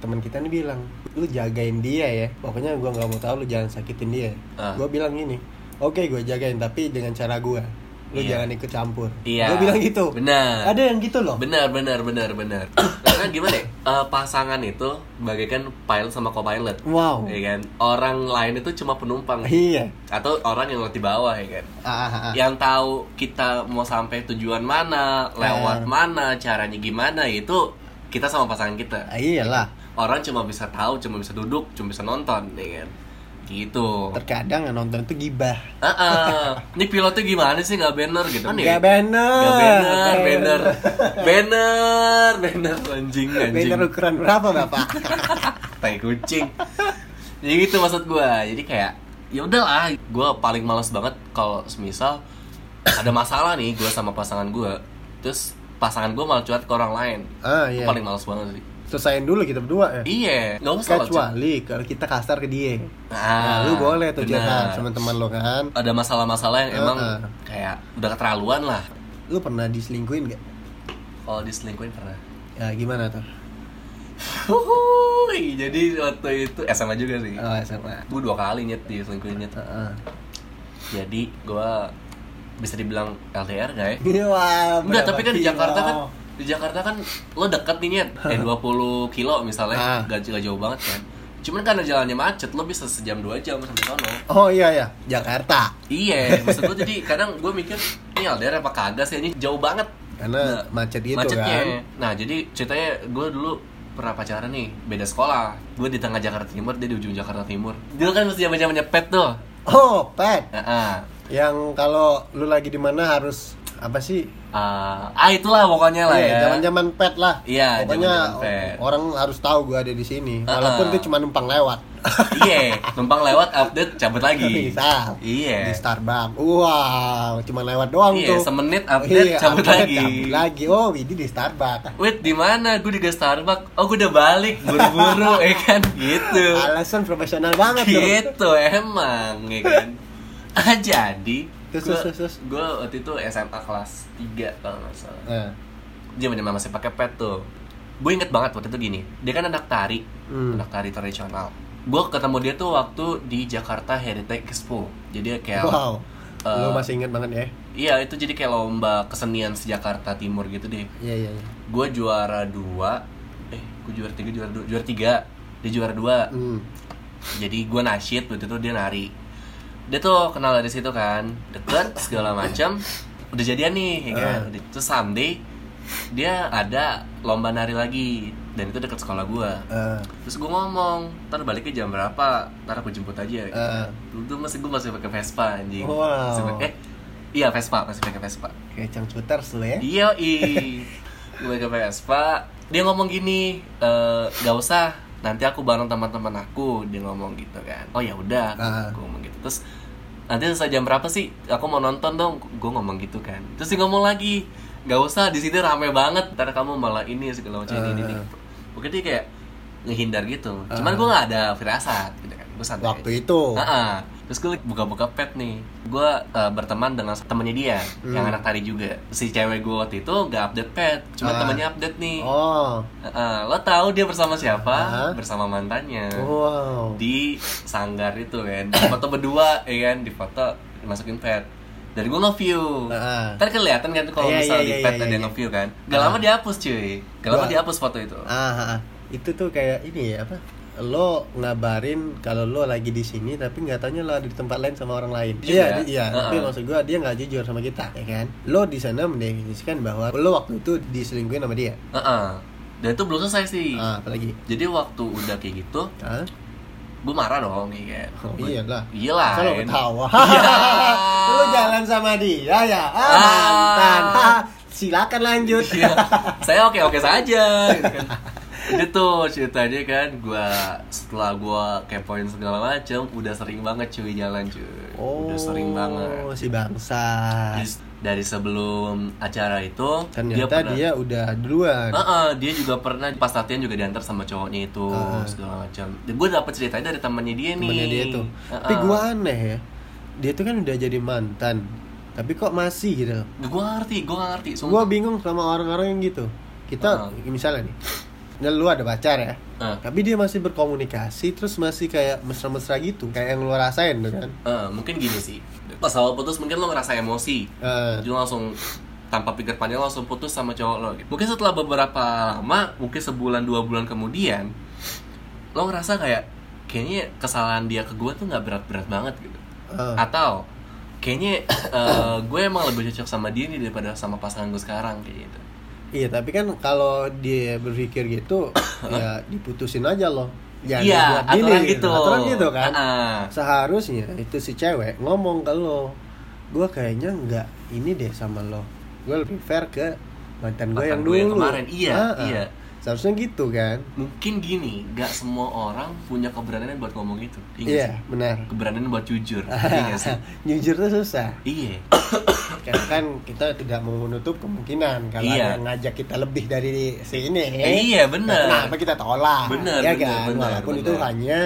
[0.00, 0.80] teman kita nih bilang,
[1.16, 2.28] lu jagain dia ya.
[2.40, 4.30] Pokoknya gua nggak mau tahu lu jangan sakitin dia.
[4.60, 4.76] Ah.
[4.76, 5.36] Gua bilang gini,
[5.80, 7.64] oke gue jagain tapi dengan cara gua.
[8.12, 8.36] Lu Iya.
[8.36, 9.08] jangan ikut campur.
[9.22, 9.48] Iya.
[9.48, 10.04] Gua bilang gitu.
[10.12, 10.68] Benar.
[10.68, 11.34] Ada yang gitu loh.
[11.34, 12.64] Benar, benar, benar, benar.
[13.04, 13.64] Karena gimana ya?
[13.64, 14.86] eh, pasangan itu
[15.18, 16.78] bagaikan pilot sama co-pilot.
[16.84, 17.26] Wow.
[17.26, 17.60] Ya kan?
[17.76, 19.90] Orang lain itu cuma penumpang Iya.
[20.08, 21.64] atau orang yang di bawah ya kan.
[21.80, 22.32] Ah, ah, ah.
[22.32, 25.86] Yang tahu kita mau sampai tujuan mana, lewat Ah.
[25.86, 27.70] mana, caranya gimana itu
[28.08, 29.00] kita sama pasangan kita.
[29.06, 29.66] Ah, iyalah.
[29.94, 32.88] Orang cuma bisa tahu, cuma bisa duduk, cuma bisa nonton, ya kan?
[33.54, 34.10] Gitu.
[34.18, 35.54] Terkadang yang nonton itu gibah.
[35.78, 36.46] Ah, ah.
[36.74, 38.44] ini pilotnya gimana sih nggak banner gitu?
[38.50, 39.40] Kan Gak banner.
[39.46, 40.60] Gak banner, banner,
[41.26, 43.70] banner, banner, anjing, anjing.
[43.70, 44.86] Banner ukuran berapa bapak?
[45.82, 46.50] tai kucing.
[47.38, 48.30] Jadi gitu maksud gue.
[48.50, 48.92] Jadi kayak
[49.30, 52.18] ya udahlah, gue paling males banget kalau semisal
[52.84, 54.72] ada masalah nih gue sama pasangan gue,
[55.24, 57.20] terus pasangan gue malah curhat ke orang lain.
[57.40, 57.88] ah iya.
[57.88, 58.64] paling males banget sih.
[58.94, 60.02] Selesaiin dulu kita berdua ya.
[60.06, 61.02] Iya, nggak usah.
[61.02, 62.78] Kecuali kalau kita kasar ke dia.
[63.10, 65.66] Ah, Nah, lu boleh tuh curhat sama teman lo kan.
[65.74, 66.98] Ada masalah-masalah yang emang
[67.42, 68.86] kayak udah keterlaluan lah.
[69.26, 70.42] Lu pernah diselingkuin gak?
[71.26, 72.14] Kalau diselingkuhin pernah.
[72.54, 73.24] Ya gimana tuh?
[74.46, 77.34] Huhuy, jadi waktu itu SMA juga sih.
[77.34, 78.06] Oh SMA.
[78.06, 79.50] Gue dua kali nyet diselingkuhin nyet.
[79.52, 79.90] Heeh.
[80.94, 81.70] Jadi gue
[82.54, 83.96] bisa dibilang LDR gak ya?
[83.98, 85.42] Iya, Wah, Enggak, tapi kan di?
[85.42, 85.96] Jakarta kan
[86.34, 86.96] di Jakarta kan
[87.32, 88.58] lo deket nih nyet kayak 20
[89.10, 90.00] kilo misalnya Ah.
[90.04, 91.00] gak, gak jauh banget kan
[91.40, 95.76] cuman karena jalannya macet lo bisa sejam dua jam sampai sono Oh iya ya, Jakarta.
[95.86, 97.76] iya maksud gue jadi kadang gue mikir
[98.14, 101.66] ini LDR apa kagak sih ini jauh banget Karena Nah, macet gitu macetnya kan.
[101.98, 103.60] nah jadi ceritanya gue dulu
[103.92, 105.44] pernah pacaran nih beda sekolah
[105.76, 108.84] gue di tengah Jakarta Timur dia di ujung Jakarta Timur dulu kan masih zaman zamannya
[108.84, 109.30] pet tuh
[109.64, 110.44] Oh, pet.
[110.50, 110.94] Nah, ah.
[111.26, 114.28] Yang kalau lu lagi di mana harus apa sih?
[114.54, 117.34] Ah, ah itulah pokoknya lah Iya, ya Zaman-zaman pet lah.
[117.42, 118.78] Iya, Pokoknya pet.
[118.78, 120.46] orang harus tahu gua ada di sini.
[120.46, 120.90] Ah, Walaupun ah.
[120.94, 121.82] itu cuma numpang lewat.
[122.44, 125.16] iya numpang lewat update cabut lagi Bisa.
[125.24, 126.36] iya Di Starbucks.
[126.36, 128.44] Wow, cuma lewat doang iya tuh.
[128.44, 130.64] semenit update Iya, cabut update, lagi cabut lagi.
[130.68, 131.96] Oh, Widi di Starbucks.
[131.96, 132.76] Wait, di mana?
[132.78, 133.74] Gue di Starbucks.
[133.74, 135.80] Oh, gue udah balik buru-buru, ya kan?
[135.96, 136.44] Gitu.
[136.54, 137.98] Alasan profesional banget tuh.
[138.04, 139.88] Gitu emang, ya kan?
[140.54, 141.38] Ah, jadi
[141.74, 142.34] Terus, gua, terus, terus.
[142.46, 145.50] gua waktu itu SMA kelas 3 kalau nggak salah.
[146.14, 147.42] Dia zaman masih pakai pet tuh.
[147.98, 149.00] Gue inget banget waktu itu gini.
[149.20, 150.54] Dia kan anak tari, Hmm.
[150.54, 151.50] anak tari tradisional.
[151.84, 154.86] Gue ketemu dia tuh waktu di Jakarta Heritage Expo.
[155.10, 155.98] Jadi kayak wow.
[156.42, 157.46] eh, Lu masih inget banget ya?
[157.74, 160.86] Iya, itu jadi kayak lomba kesenian se Jakarta Timur gitu deh.
[161.02, 161.44] Iya, iya, iya.
[161.64, 163.02] gue juara dua
[163.50, 165.12] eh gue juara tiga juara dua juara tiga
[165.58, 166.60] dia juara dua Hmm.
[167.40, 169.08] jadi gue nasyid waktu itu dia nari
[169.84, 172.80] dia tuh kenal dari situ kan deket segala macam
[173.30, 174.40] udah jadian nih ya kan.
[174.48, 175.42] Udah- terus someday
[176.10, 178.12] dia ada lomba nari lagi.
[178.54, 179.58] Dan itu deket sekolah gua.
[179.66, 182.46] Eh, terus gue ngomong ntar baliknya jam berapa?
[182.62, 183.42] Ntar aku jemput aja.
[183.44, 185.82] Eh, dulu tuh masih gue masih pakai Vespa anjing.
[185.82, 186.30] Wow.
[186.30, 186.72] Masih pakai- eh
[187.34, 188.48] iya Vespa masih pakai Vespa.
[188.72, 189.78] Kayak cangcuters lu ya?
[189.82, 190.34] Iya i
[191.36, 192.46] gue pakai Vespa.
[192.70, 196.86] Dia ngomong gini eh gak usah nanti aku bareng teman-teman aku.
[196.86, 197.90] Dia ngomong gitu kan.
[197.90, 198.54] Oh ya udah.
[198.54, 198.86] Ah.
[198.88, 199.13] gue gitu
[199.44, 199.60] terus
[200.24, 202.40] nanti selesai jam berapa sih aku mau nonton dong.
[202.56, 203.44] Gue ngomong gitu kan.
[203.60, 204.48] Terus dia ngomong lagi
[204.88, 206.32] gak usah di sini rame banget.
[206.32, 208.24] Ntar kamu malah ini segala macam ini ini Ah.
[208.72, 209.24] mungkin dia kayak
[209.84, 210.64] ngehindar gitu.
[210.72, 212.48] Cuman gue gak ada firasat gitu kan.
[212.56, 213.40] Gue santai waktu itu?
[213.52, 213.92] Ah, ah.
[214.24, 218.30] Terus gue buka-buka pet nih Gue eh, berteman dengan temennya dia Yang Hmm.
[218.30, 221.38] anak tari juga Si cewek gue waktu itu gak update pet Cuma Ah.
[221.38, 223.40] temennya update nih oh ah.
[223.44, 224.72] Lo tahu dia bersama siapa?
[224.72, 225.12] Ah.
[225.12, 230.44] Bersama mantannya wow Di sanggar itu kan Di foto berdua ya kan Di foto
[230.80, 231.44] dimasukin pet
[231.92, 233.36] dari gue nge-view Ah.
[233.36, 235.20] Kan kelihatan kan kalau Iya, misal iya, di iya, pet iya, ada iya.
[235.20, 236.04] nge-view kan Gak Ah.
[236.04, 240.24] lama dihapus cuy Gak lama dihapus foto itu ah, ah, itu tuh kayak ini ya
[240.24, 240.34] apa
[240.76, 244.74] lo ngabarin kalau lo lagi di sini tapi nggak taunya lo ada di tempat lain
[244.74, 245.48] sama orang lain Juga.
[245.48, 248.64] iya di- iya Ah, tapi maksud gua dia nggak jujur sama kita ya kan lo
[248.64, 252.26] di sana mendefinisikan bahwa lo waktu itu diselingkuhin sama dia Heeh.
[252.76, 256.26] Dan itu belum selesai sih ah apalagi Jadi waktu udah kayak gitu ah
[257.00, 259.58] gue marah dong nih kan oh, iyalah Iyalah Masa lo kan.
[259.62, 260.42] ketawa Iya.
[261.30, 263.62] lo jalan sama dia ya ah, Ah.
[263.76, 264.34] mantan
[264.74, 265.92] silakan lanjut Iya.
[266.42, 268.06] saya oke oke saja gitu kan.
[268.64, 270.46] Jadi tuh ceritanya kan gue
[270.88, 276.08] setelah gue kepoin segala macam udah sering banget cuy jalan cuy oh udah sering banget
[276.32, 277.04] si bangsa
[277.54, 277.68] Jadi,
[278.00, 283.60] dari sebelum acara itu ternyata pernah- dia, udah duluan Heeh, dia juga pernah pas latihan
[283.60, 285.24] juga diantar sama cowoknya itu Ah.
[285.24, 285.86] segala macam.
[286.06, 287.60] Gue dapet ceritanya dari temannya dia nih.
[287.60, 288.60] temennya dia tuh Heeh.
[288.60, 289.58] tapi gua aneh ya
[290.14, 291.56] dia tuh kan udah jadi mantan
[292.12, 293.12] tapi kok masih gitu
[293.42, 294.50] gue ngerti, gue ngerti.
[294.54, 294.84] gua Sumpah.
[294.86, 296.24] bingung sama orang-orang yang gitu
[296.64, 297.12] kita Ah.
[297.26, 297.76] misalnya nih
[298.44, 299.78] nah, lu ada pacar ya Ah.
[299.78, 304.28] tapi dia masih berkomunikasi terus masih kayak mesra-mesra gitu kayak yang lu rasain tuh kan
[304.44, 305.38] Eh, mungkin gini sih.
[305.76, 307.46] Pas awal putus mungkin lo ngerasa emosi.
[307.58, 308.52] Eh, Jadi langsung
[309.06, 310.88] tanpa pikir panjang langsung putus sama cowok lo.
[310.92, 311.06] gitu.
[311.08, 312.02] Mungkin setelah beberapa
[312.34, 314.50] lama, mungkin sebulan dua bulan kemudian,
[315.52, 316.26] lo ngerasa kayak
[316.66, 319.38] kayaknya kesalahan dia ke gue tuh nggak berat-berat banget gitu.
[319.72, 320.42] eh, Atau
[320.98, 321.46] kayaknya
[321.78, 325.38] eh, gue emang lebih cocok sama dia nih daripada sama pasangan gue sekarang kayak gitu.
[325.94, 328.50] Iya tapi kan kalau dia berpikir gitu
[328.92, 330.26] ya diputusin aja loh.
[330.64, 331.88] Jangan iya, dibuat gini, aturan gitu.
[331.92, 332.70] aturan gitu kan.
[332.72, 335.92] Ah, seharusnya itu si cewek ngomong ke lo
[336.52, 338.64] gue kayaknya nggak ini deh sama lo.
[339.04, 339.94] Gue lebih fair ke
[340.42, 341.20] mantan gue yang gue dulu.
[341.20, 342.26] yang kemarin, iya, Ah, ah.
[342.26, 342.44] iya.
[342.84, 347.40] Seharusnya gitu kan mungkin gini, gak semua orang punya keberanian buat ngomong gitu.
[347.56, 347.96] Iya, iya sih?
[348.12, 349.40] benar Keberanian buat jujur.
[349.72, 350.12] Iya sih?
[350.44, 351.80] jujur tuh susah Iya.
[352.68, 355.56] karena kan kita tidak mau menutup kemungkinan kalau Iya.
[355.56, 357.44] ada ngajak kita lebih dari sini
[357.88, 358.68] Iya, bener.
[358.68, 361.02] kenapa kita tolak Bener, ya bener, kan bener, walaupun itu bener.
[361.02, 361.40] hanya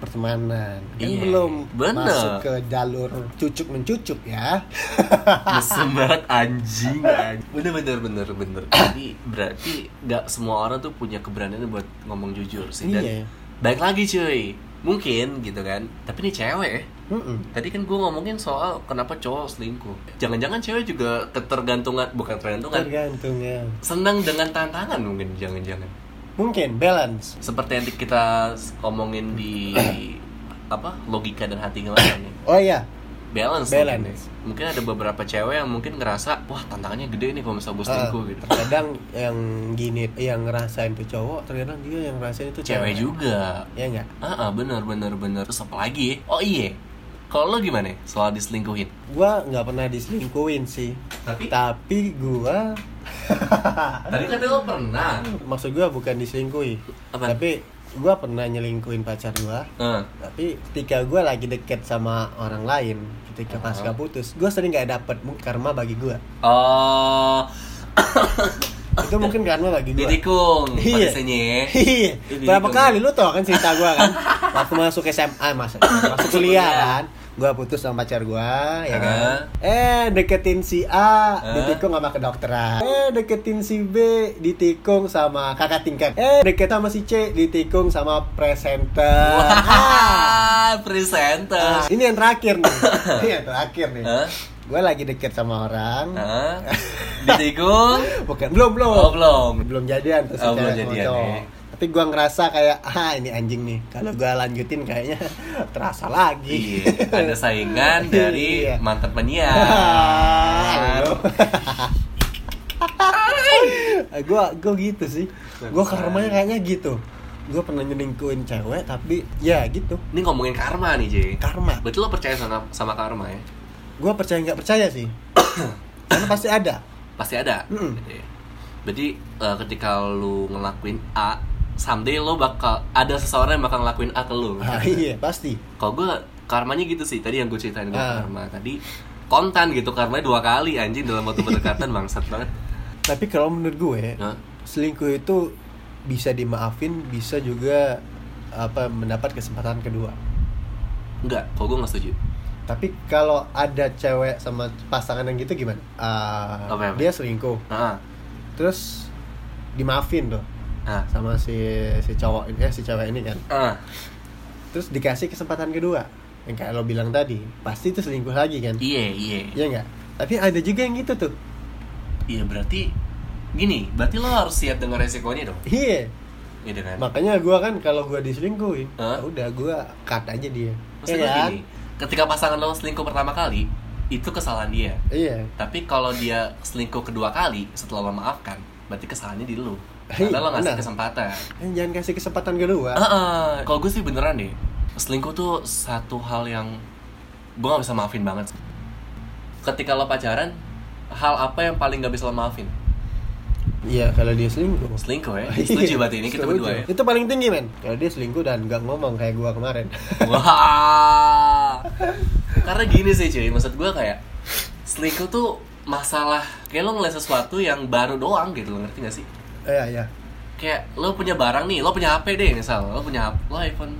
[0.00, 2.02] pertemanan kan Iya, belum bener.
[2.02, 4.64] masuk ke jalur cucuk mencucuk ya
[5.52, 7.48] Mesem banget anjing, anjing.
[7.52, 8.62] Bener bener bener bener.
[8.66, 12.88] Jadi berarti gak semua orang tuh punya keberanian buat ngomong jujur sih.
[12.88, 13.22] Dan Iya.
[13.58, 15.84] baik lagi cuy, mungkin gitu kan.
[16.02, 16.82] Tapi ini cewek ya.
[17.10, 17.36] Mm-mm.
[17.50, 19.96] Tadi kan gue ngomongin soal kenapa cowok selingkuh.
[20.16, 25.90] Jangan-jangan cewek juga ketergantungan, bukan ketergantungan, tergantung ya senang dengan tantangan mungkin jangan-jangan.
[26.40, 27.36] Mungkin balance.
[27.38, 29.76] Seperti yang kita omongin di
[30.74, 31.92] apa logika dan hati nih.
[32.48, 32.80] oh iya.
[33.30, 34.02] Balance Balance.
[34.02, 34.42] mungkin, ya.
[34.42, 37.90] mungkin ada beberapa cewek yang mungkin ngerasa wah tantangannya gede nih kalau misalnya gue Ah,
[37.94, 38.42] selingkuh gitu.
[38.42, 39.36] terkadang yang
[39.78, 43.62] gini yang ngerasain tuh cowok terkadang dia yang ngerasain itu cewek juga.
[43.78, 45.46] Ya enggak ah ah, bener bener bener.
[45.46, 46.18] Terus apa lagi?
[46.26, 46.74] Oh iya.
[47.30, 48.90] Kalau lo gimana soal diselingkuhin?
[49.14, 50.98] Gua nggak pernah diselingkuhin sih.
[51.22, 51.46] Tapi?
[51.46, 52.74] Tapi gua
[54.04, 55.10] tadi kan lo pernah
[55.42, 56.74] maksud gua bukan diselingkuhi
[57.12, 57.30] Apa?
[57.30, 57.60] tapi
[57.96, 62.98] gua pernah nyelingkuhin pacar gua Ah, tapi ketika gua lagi deket sama orang lain
[63.30, 63.62] ketika Ah.
[63.66, 67.46] pasca putus gua sering nggak dapet karma bagi gua oh
[69.00, 71.10] itu mungkin karma bagi gua ditikung Iya.
[71.14, 71.62] ya.
[71.86, 72.12] Iya.
[72.42, 74.10] Berapa kali lu tau kan cerita gua kan?
[74.52, 76.66] Waktu masuk SMA, masuk masuk kuliah
[76.98, 77.04] kan.
[77.32, 79.38] Gua putus sama pacar gua, ya kan.
[79.60, 81.54] Eh, deketin si A, Ah.
[81.54, 82.80] ditikung sama kedokteran.
[82.80, 83.96] Eh, deketin si B,
[84.36, 86.12] ditikung sama kakak tingkat.
[86.14, 89.40] Eh, deket sama si C, ditikung sama presenter.
[89.40, 89.62] Ah.
[90.70, 92.74] wah presenter Ah, ini yang terakhir nih.
[93.22, 94.04] ini yang terakhir nih.
[94.04, 94.26] Hah?
[94.66, 96.06] Gua lagi deket sama orang.
[96.14, 96.54] Hah?
[97.20, 98.90] ditikung Bukan, belum, belum.
[98.90, 101.40] oh belum belum jadian tuh Oh, belum jadian, ya.
[101.80, 105.16] Tapi gua ngerasa kayak ah ini anjing nih kalau gua lanjutin kayaknya
[105.72, 108.76] terasa lagi Iya, ada saingan dari Iya.
[108.76, 109.56] mantan penyiar.
[111.00, 111.16] lu.
[114.10, 115.24] Eh, gua gua gitu sih
[115.70, 117.00] gua karmanya kayaknya gitu
[117.48, 121.30] gua pernah nyelingkuhin cewek tapi ya gitu Ini ngomongin karma nih, Jay.
[121.36, 123.40] karma Berarti lo percaya sama sama karma ya?
[123.96, 125.08] gua percaya nggak percaya sih
[126.12, 126.84] karena pasti ada
[127.16, 127.64] Pasti ada.
[127.68, 127.96] Mm.
[128.04, 128.24] Iya.
[128.80, 131.40] Berarti eh, ketika lu ngelakuin A,
[131.80, 134.60] someday lo bakal ada seseorang yang bakal ngelakuin A ke lu.
[134.60, 136.08] ah, iya pasti Kalau gue
[136.44, 137.18] karmanya gitu sih.
[137.18, 138.20] Tadi yang gue ceritain gue Ah.
[138.20, 138.76] karma tadi
[139.26, 142.50] kontan gitu karmanya dua kali anjing dalam waktu berdekatan bangsat banget.
[143.00, 145.54] tapi kalau menurut gue Nah, selingkuh itu
[146.02, 147.96] bisa dimaafin bisa juga
[148.50, 150.10] apa mendapat kesempatan kedua
[151.20, 152.12] enggak, kalau gue nggak setuju.
[152.62, 156.98] tapi kalau ada cewek sama pasangan yang gitu gimana Ah, Apa, apa?
[156.98, 157.96] dia selingkuh Nah,
[158.54, 159.06] terus
[159.72, 160.42] dimaafin tuh
[160.82, 161.54] nah, sama si
[162.00, 163.74] si cowok ini eh si cewek ini kan ah.
[164.70, 166.06] terus dikasih kesempatan kedua
[166.44, 169.40] yang kayak lo bilang tadi pasti itu selingkuh lagi kan Iya, iya.
[169.52, 171.32] Iya nggak tapi ada juga yang gitu tuh
[172.24, 172.92] Iya, berarti
[173.50, 175.58] gini, berarti lo harus siap dengan resikonya dong.
[175.66, 176.06] iya
[176.62, 176.94] Gitu kan?
[176.96, 179.18] makanya gua kan kalau gua diselingkuhin Hah?
[179.18, 180.70] ya udah gua cut aja dia
[181.02, 181.50] Maksud gue Iya kan?
[181.50, 181.58] gini,
[181.98, 183.64] ketika pasangan lo selingkuh pertama kali,
[184.06, 184.92] itu kesalahan dia.
[185.08, 189.74] iya Tapi kalau dia selingkuh kedua kali setelah lo maafkan, berarti kesalahannya di lo.
[190.10, 191.28] Karena lo ngasih kesempatan.
[191.74, 193.62] Jangan kasih kesempatan kedua Heeh.
[193.62, 194.50] Kalau gue sih beneran deh,
[194.98, 196.66] selingkuh tuh satu hal yang
[197.56, 198.50] gue gak bisa maafin banget.
[199.62, 200.50] Ketika lo pacaran,
[201.14, 202.66] hal apa yang paling gak bisa lo maafin?
[203.88, 205.48] iya kalau dia selingkuh Selingkuh ya?
[205.68, 206.84] Setuju berarti ini kita berdua ya?
[206.84, 209.88] itu paling tinggi men kalau dia selingkuh dan nggak ngomong kayak gua kemarin
[210.30, 211.80] Wah.
[212.60, 214.20] Karena gini sih cuy, maksud gue kayak
[214.84, 215.56] selingkuh tuh
[215.88, 219.24] masalah kayak lo ngeliat sesuatu yang baru doang gitu lo ngerti gak sih?
[219.66, 220.04] Iya iya
[220.60, 223.96] Kayak lo punya barang nih, lo punya HP deh misal, lo punya lo iPhone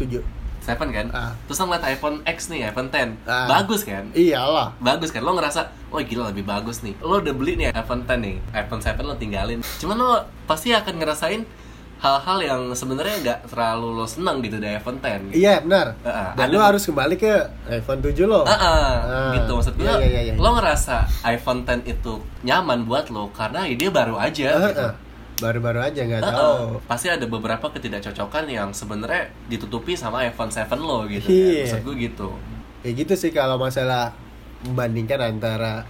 [0.00, 0.24] tujuh
[0.64, 1.06] 7 kan?
[1.12, 1.32] Ah.
[1.48, 3.48] Terus lo ngeliat iPhone X nih, iPhone 10 Ah.
[3.48, 4.08] Bagus kan?
[4.12, 5.24] iyalah Bagus kan?
[5.24, 8.80] Lo ngerasa, wah gila lebih bagus nih Lo udah beli nih iPhone 10 nih, iPhone
[8.80, 11.44] 7 lo tinggalin Cuman lo pasti akan ngerasain
[11.98, 15.34] hal-hal yang sebenarnya nggak terlalu lo seneng gitu dari iPhone 10 gitu.
[15.36, 17.32] iya benar Ah, dan lo harus kembali ke
[17.68, 18.62] iPhone 7 lo Ah, ah,
[19.02, 19.82] Ah, gitu maksud gue.
[19.82, 20.32] iya, iya, iya, iya.
[20.34, 24.46] Lo ngerasa iPhone 10 itu nyaman buat lo karena dia baru aja.
[24.64, 24.78] Gitu.
[24.80, 24.94] ah.
[25.38, 26.80] baru-baru aja nggak Ah, tahu ah.
[26.84, 31.26] Pasti ada beberapa ketidakcocokan yang sebenarnya ditutupi sama iPhone 7 lo gitu.
[31.26, 31.66] Iya.
[31.66, 31.66] Kan.
[31.66, 32.28] Maksud gue gitu.
[32.78, 34.14] ya gitu sih kalau masalah
[34.60, 35.82] membandingkan antara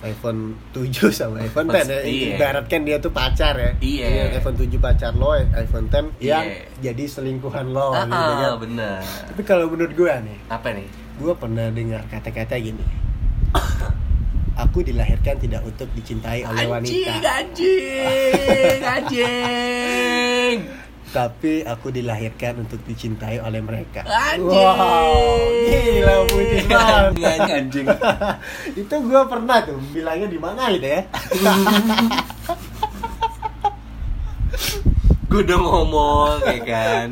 [0.00, 2.00] iPhone 7 sama iPhone 10 ya.
[2.02, 2.28] Iya.
[2.34, 3.70] Ibaratkan dia tuh pacar ya.
[3.78, 4.06] Iya.
[4.32, 6.64] Ini iPhone 7 pacar lo, iPhone 10 yang Iya.
[6.80, 8.64] jadi selingkuhan lo Ah, gitu ah, kan.
[8.64, 9.00] bener.
[9.28, 10.88] Tapi kalau menurut gua nih, Apa nih?
[11.16, 12.80] gua pernah dengar kata-kata gini.
[14.62, 20.56] Aku dilahirkan tidak untuk dicintai oleh wanita, anjing, anjing.
[21.10, 24.06] Tapi aku dilahirkan untuk dicintai oleh mereka.
[24.06, 24.46] Anjing.
[24.46, 25.14] Wow,
[25.66, 27.10] gila putih banget.
[27.18, 27.86] Anjing, anjing.
[28.86, 31.02] itu gua pernah tuh bilangnya di mana gitu ya.
[35.30, 37.08] gue udah ngomong ya kan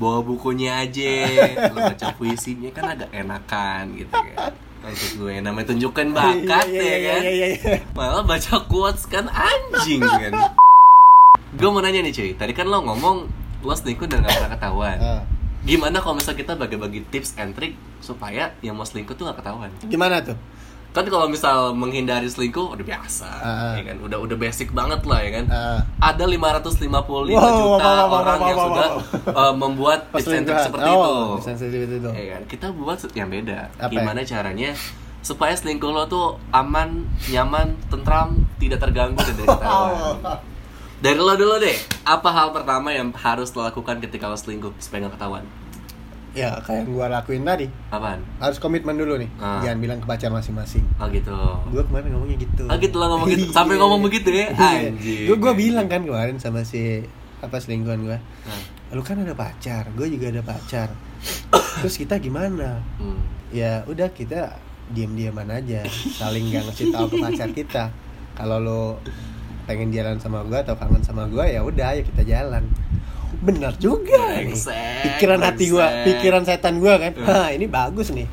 [0.00, 1.28] bawa bukunya aja
[1.68, 6.96] lu baca puisinya kan agak enakan gitu kan maksud gue namanya tunjukkan bakat Iya, ya
[6.96, 7.76] iya, kan iya, iya, iya.
[7.92, 10.32] malah baca quotes kan anjing kan
[11.52, 13.16] gue mau nanya nih cuy tadi kan lo ngomong
[13.60, 15.22] lo selingkuh dan gak pernah ketahuan Ah,
[15.62, 19.68] gimana kalau misal kita bagi-bagi tips and trick supaya yang mau selingkuh tuh gak ketahuan
[19.84, 20.34] gimana tuh?
[20.92, 23.72] kan kalau misal menghindari selingkuh udah biasa Ah.
[23.72, 25.80] ya kan udah udah basic banget lah ya kan Ah.
[26.02, 26.92] ada 555
[27.30, 29.40] Wow, juta wow, wow, orang wow, yang wow, sudah wow.
[29.40, 30.66] uh, membuat tips and trick Perselingkuhan.
[30.68, 31.00] seperti oh,
[31.64, 31.96] itu.
[31.96, 32.08] itu.
[32.10, 32.42] Ya kan?
[32.44, 33.58] Kita buat yang beda.
[33.78, 34.70] Apa Gimana caranya
[35.22, 38.28] supaya selingkuh lo tuh aman, nyaman, tentram,
[38.58, 40.16] tidak terganggu dan tidak ketahuan.
[41.02, 41.74] Dari lo dulu deh,
[42.04, 45.44] apa hal pertama yang harus lo lakukan ketika lo selingkuh supaya nggak ketahuan?
[46.32, 48.24] ya kayak yang gua lakuin tadi Apaan?
[48.40, 49.60] harus komitmen dulu nih Ah.
[49.60, 51.28] jangan bilang ke pacar masing-masing Oh gitu.
[51.68, 54.48] gua kemarin ngomongnya gitu Oh gitu lo ngomong gitu, sampai ngomong begitu ya?
[54.48, 55.28] Anjing.
[55.28, 57.04] gue gue bilang kan kemarin sama si
[57.36, 58.60] apa selingkuhan gue Nah,
[58.96, 60.88] lu kan ada pacar gue juga ada pacar
[61.84, 63.52] terus kita gimana hmm.
[63.52, 64.56] ya udah kita
[64.88, 65.84] diam-diaman aja
[66.16, 67.84] saling gak ngasih tahu ke pacar kita
[68.32, 68.82] kalau lo
[69.72, 72.68] pengen jalan sama gue atau kangen sama gue ya udah ayo kita jalan
[73.34, 74.52] benar juga nih.
[74.52, 77.24] Brengsek, pikiran hati gue pikiran setan gue kan Hmm.
[77.24, 78.28] Hah, ini bagus nih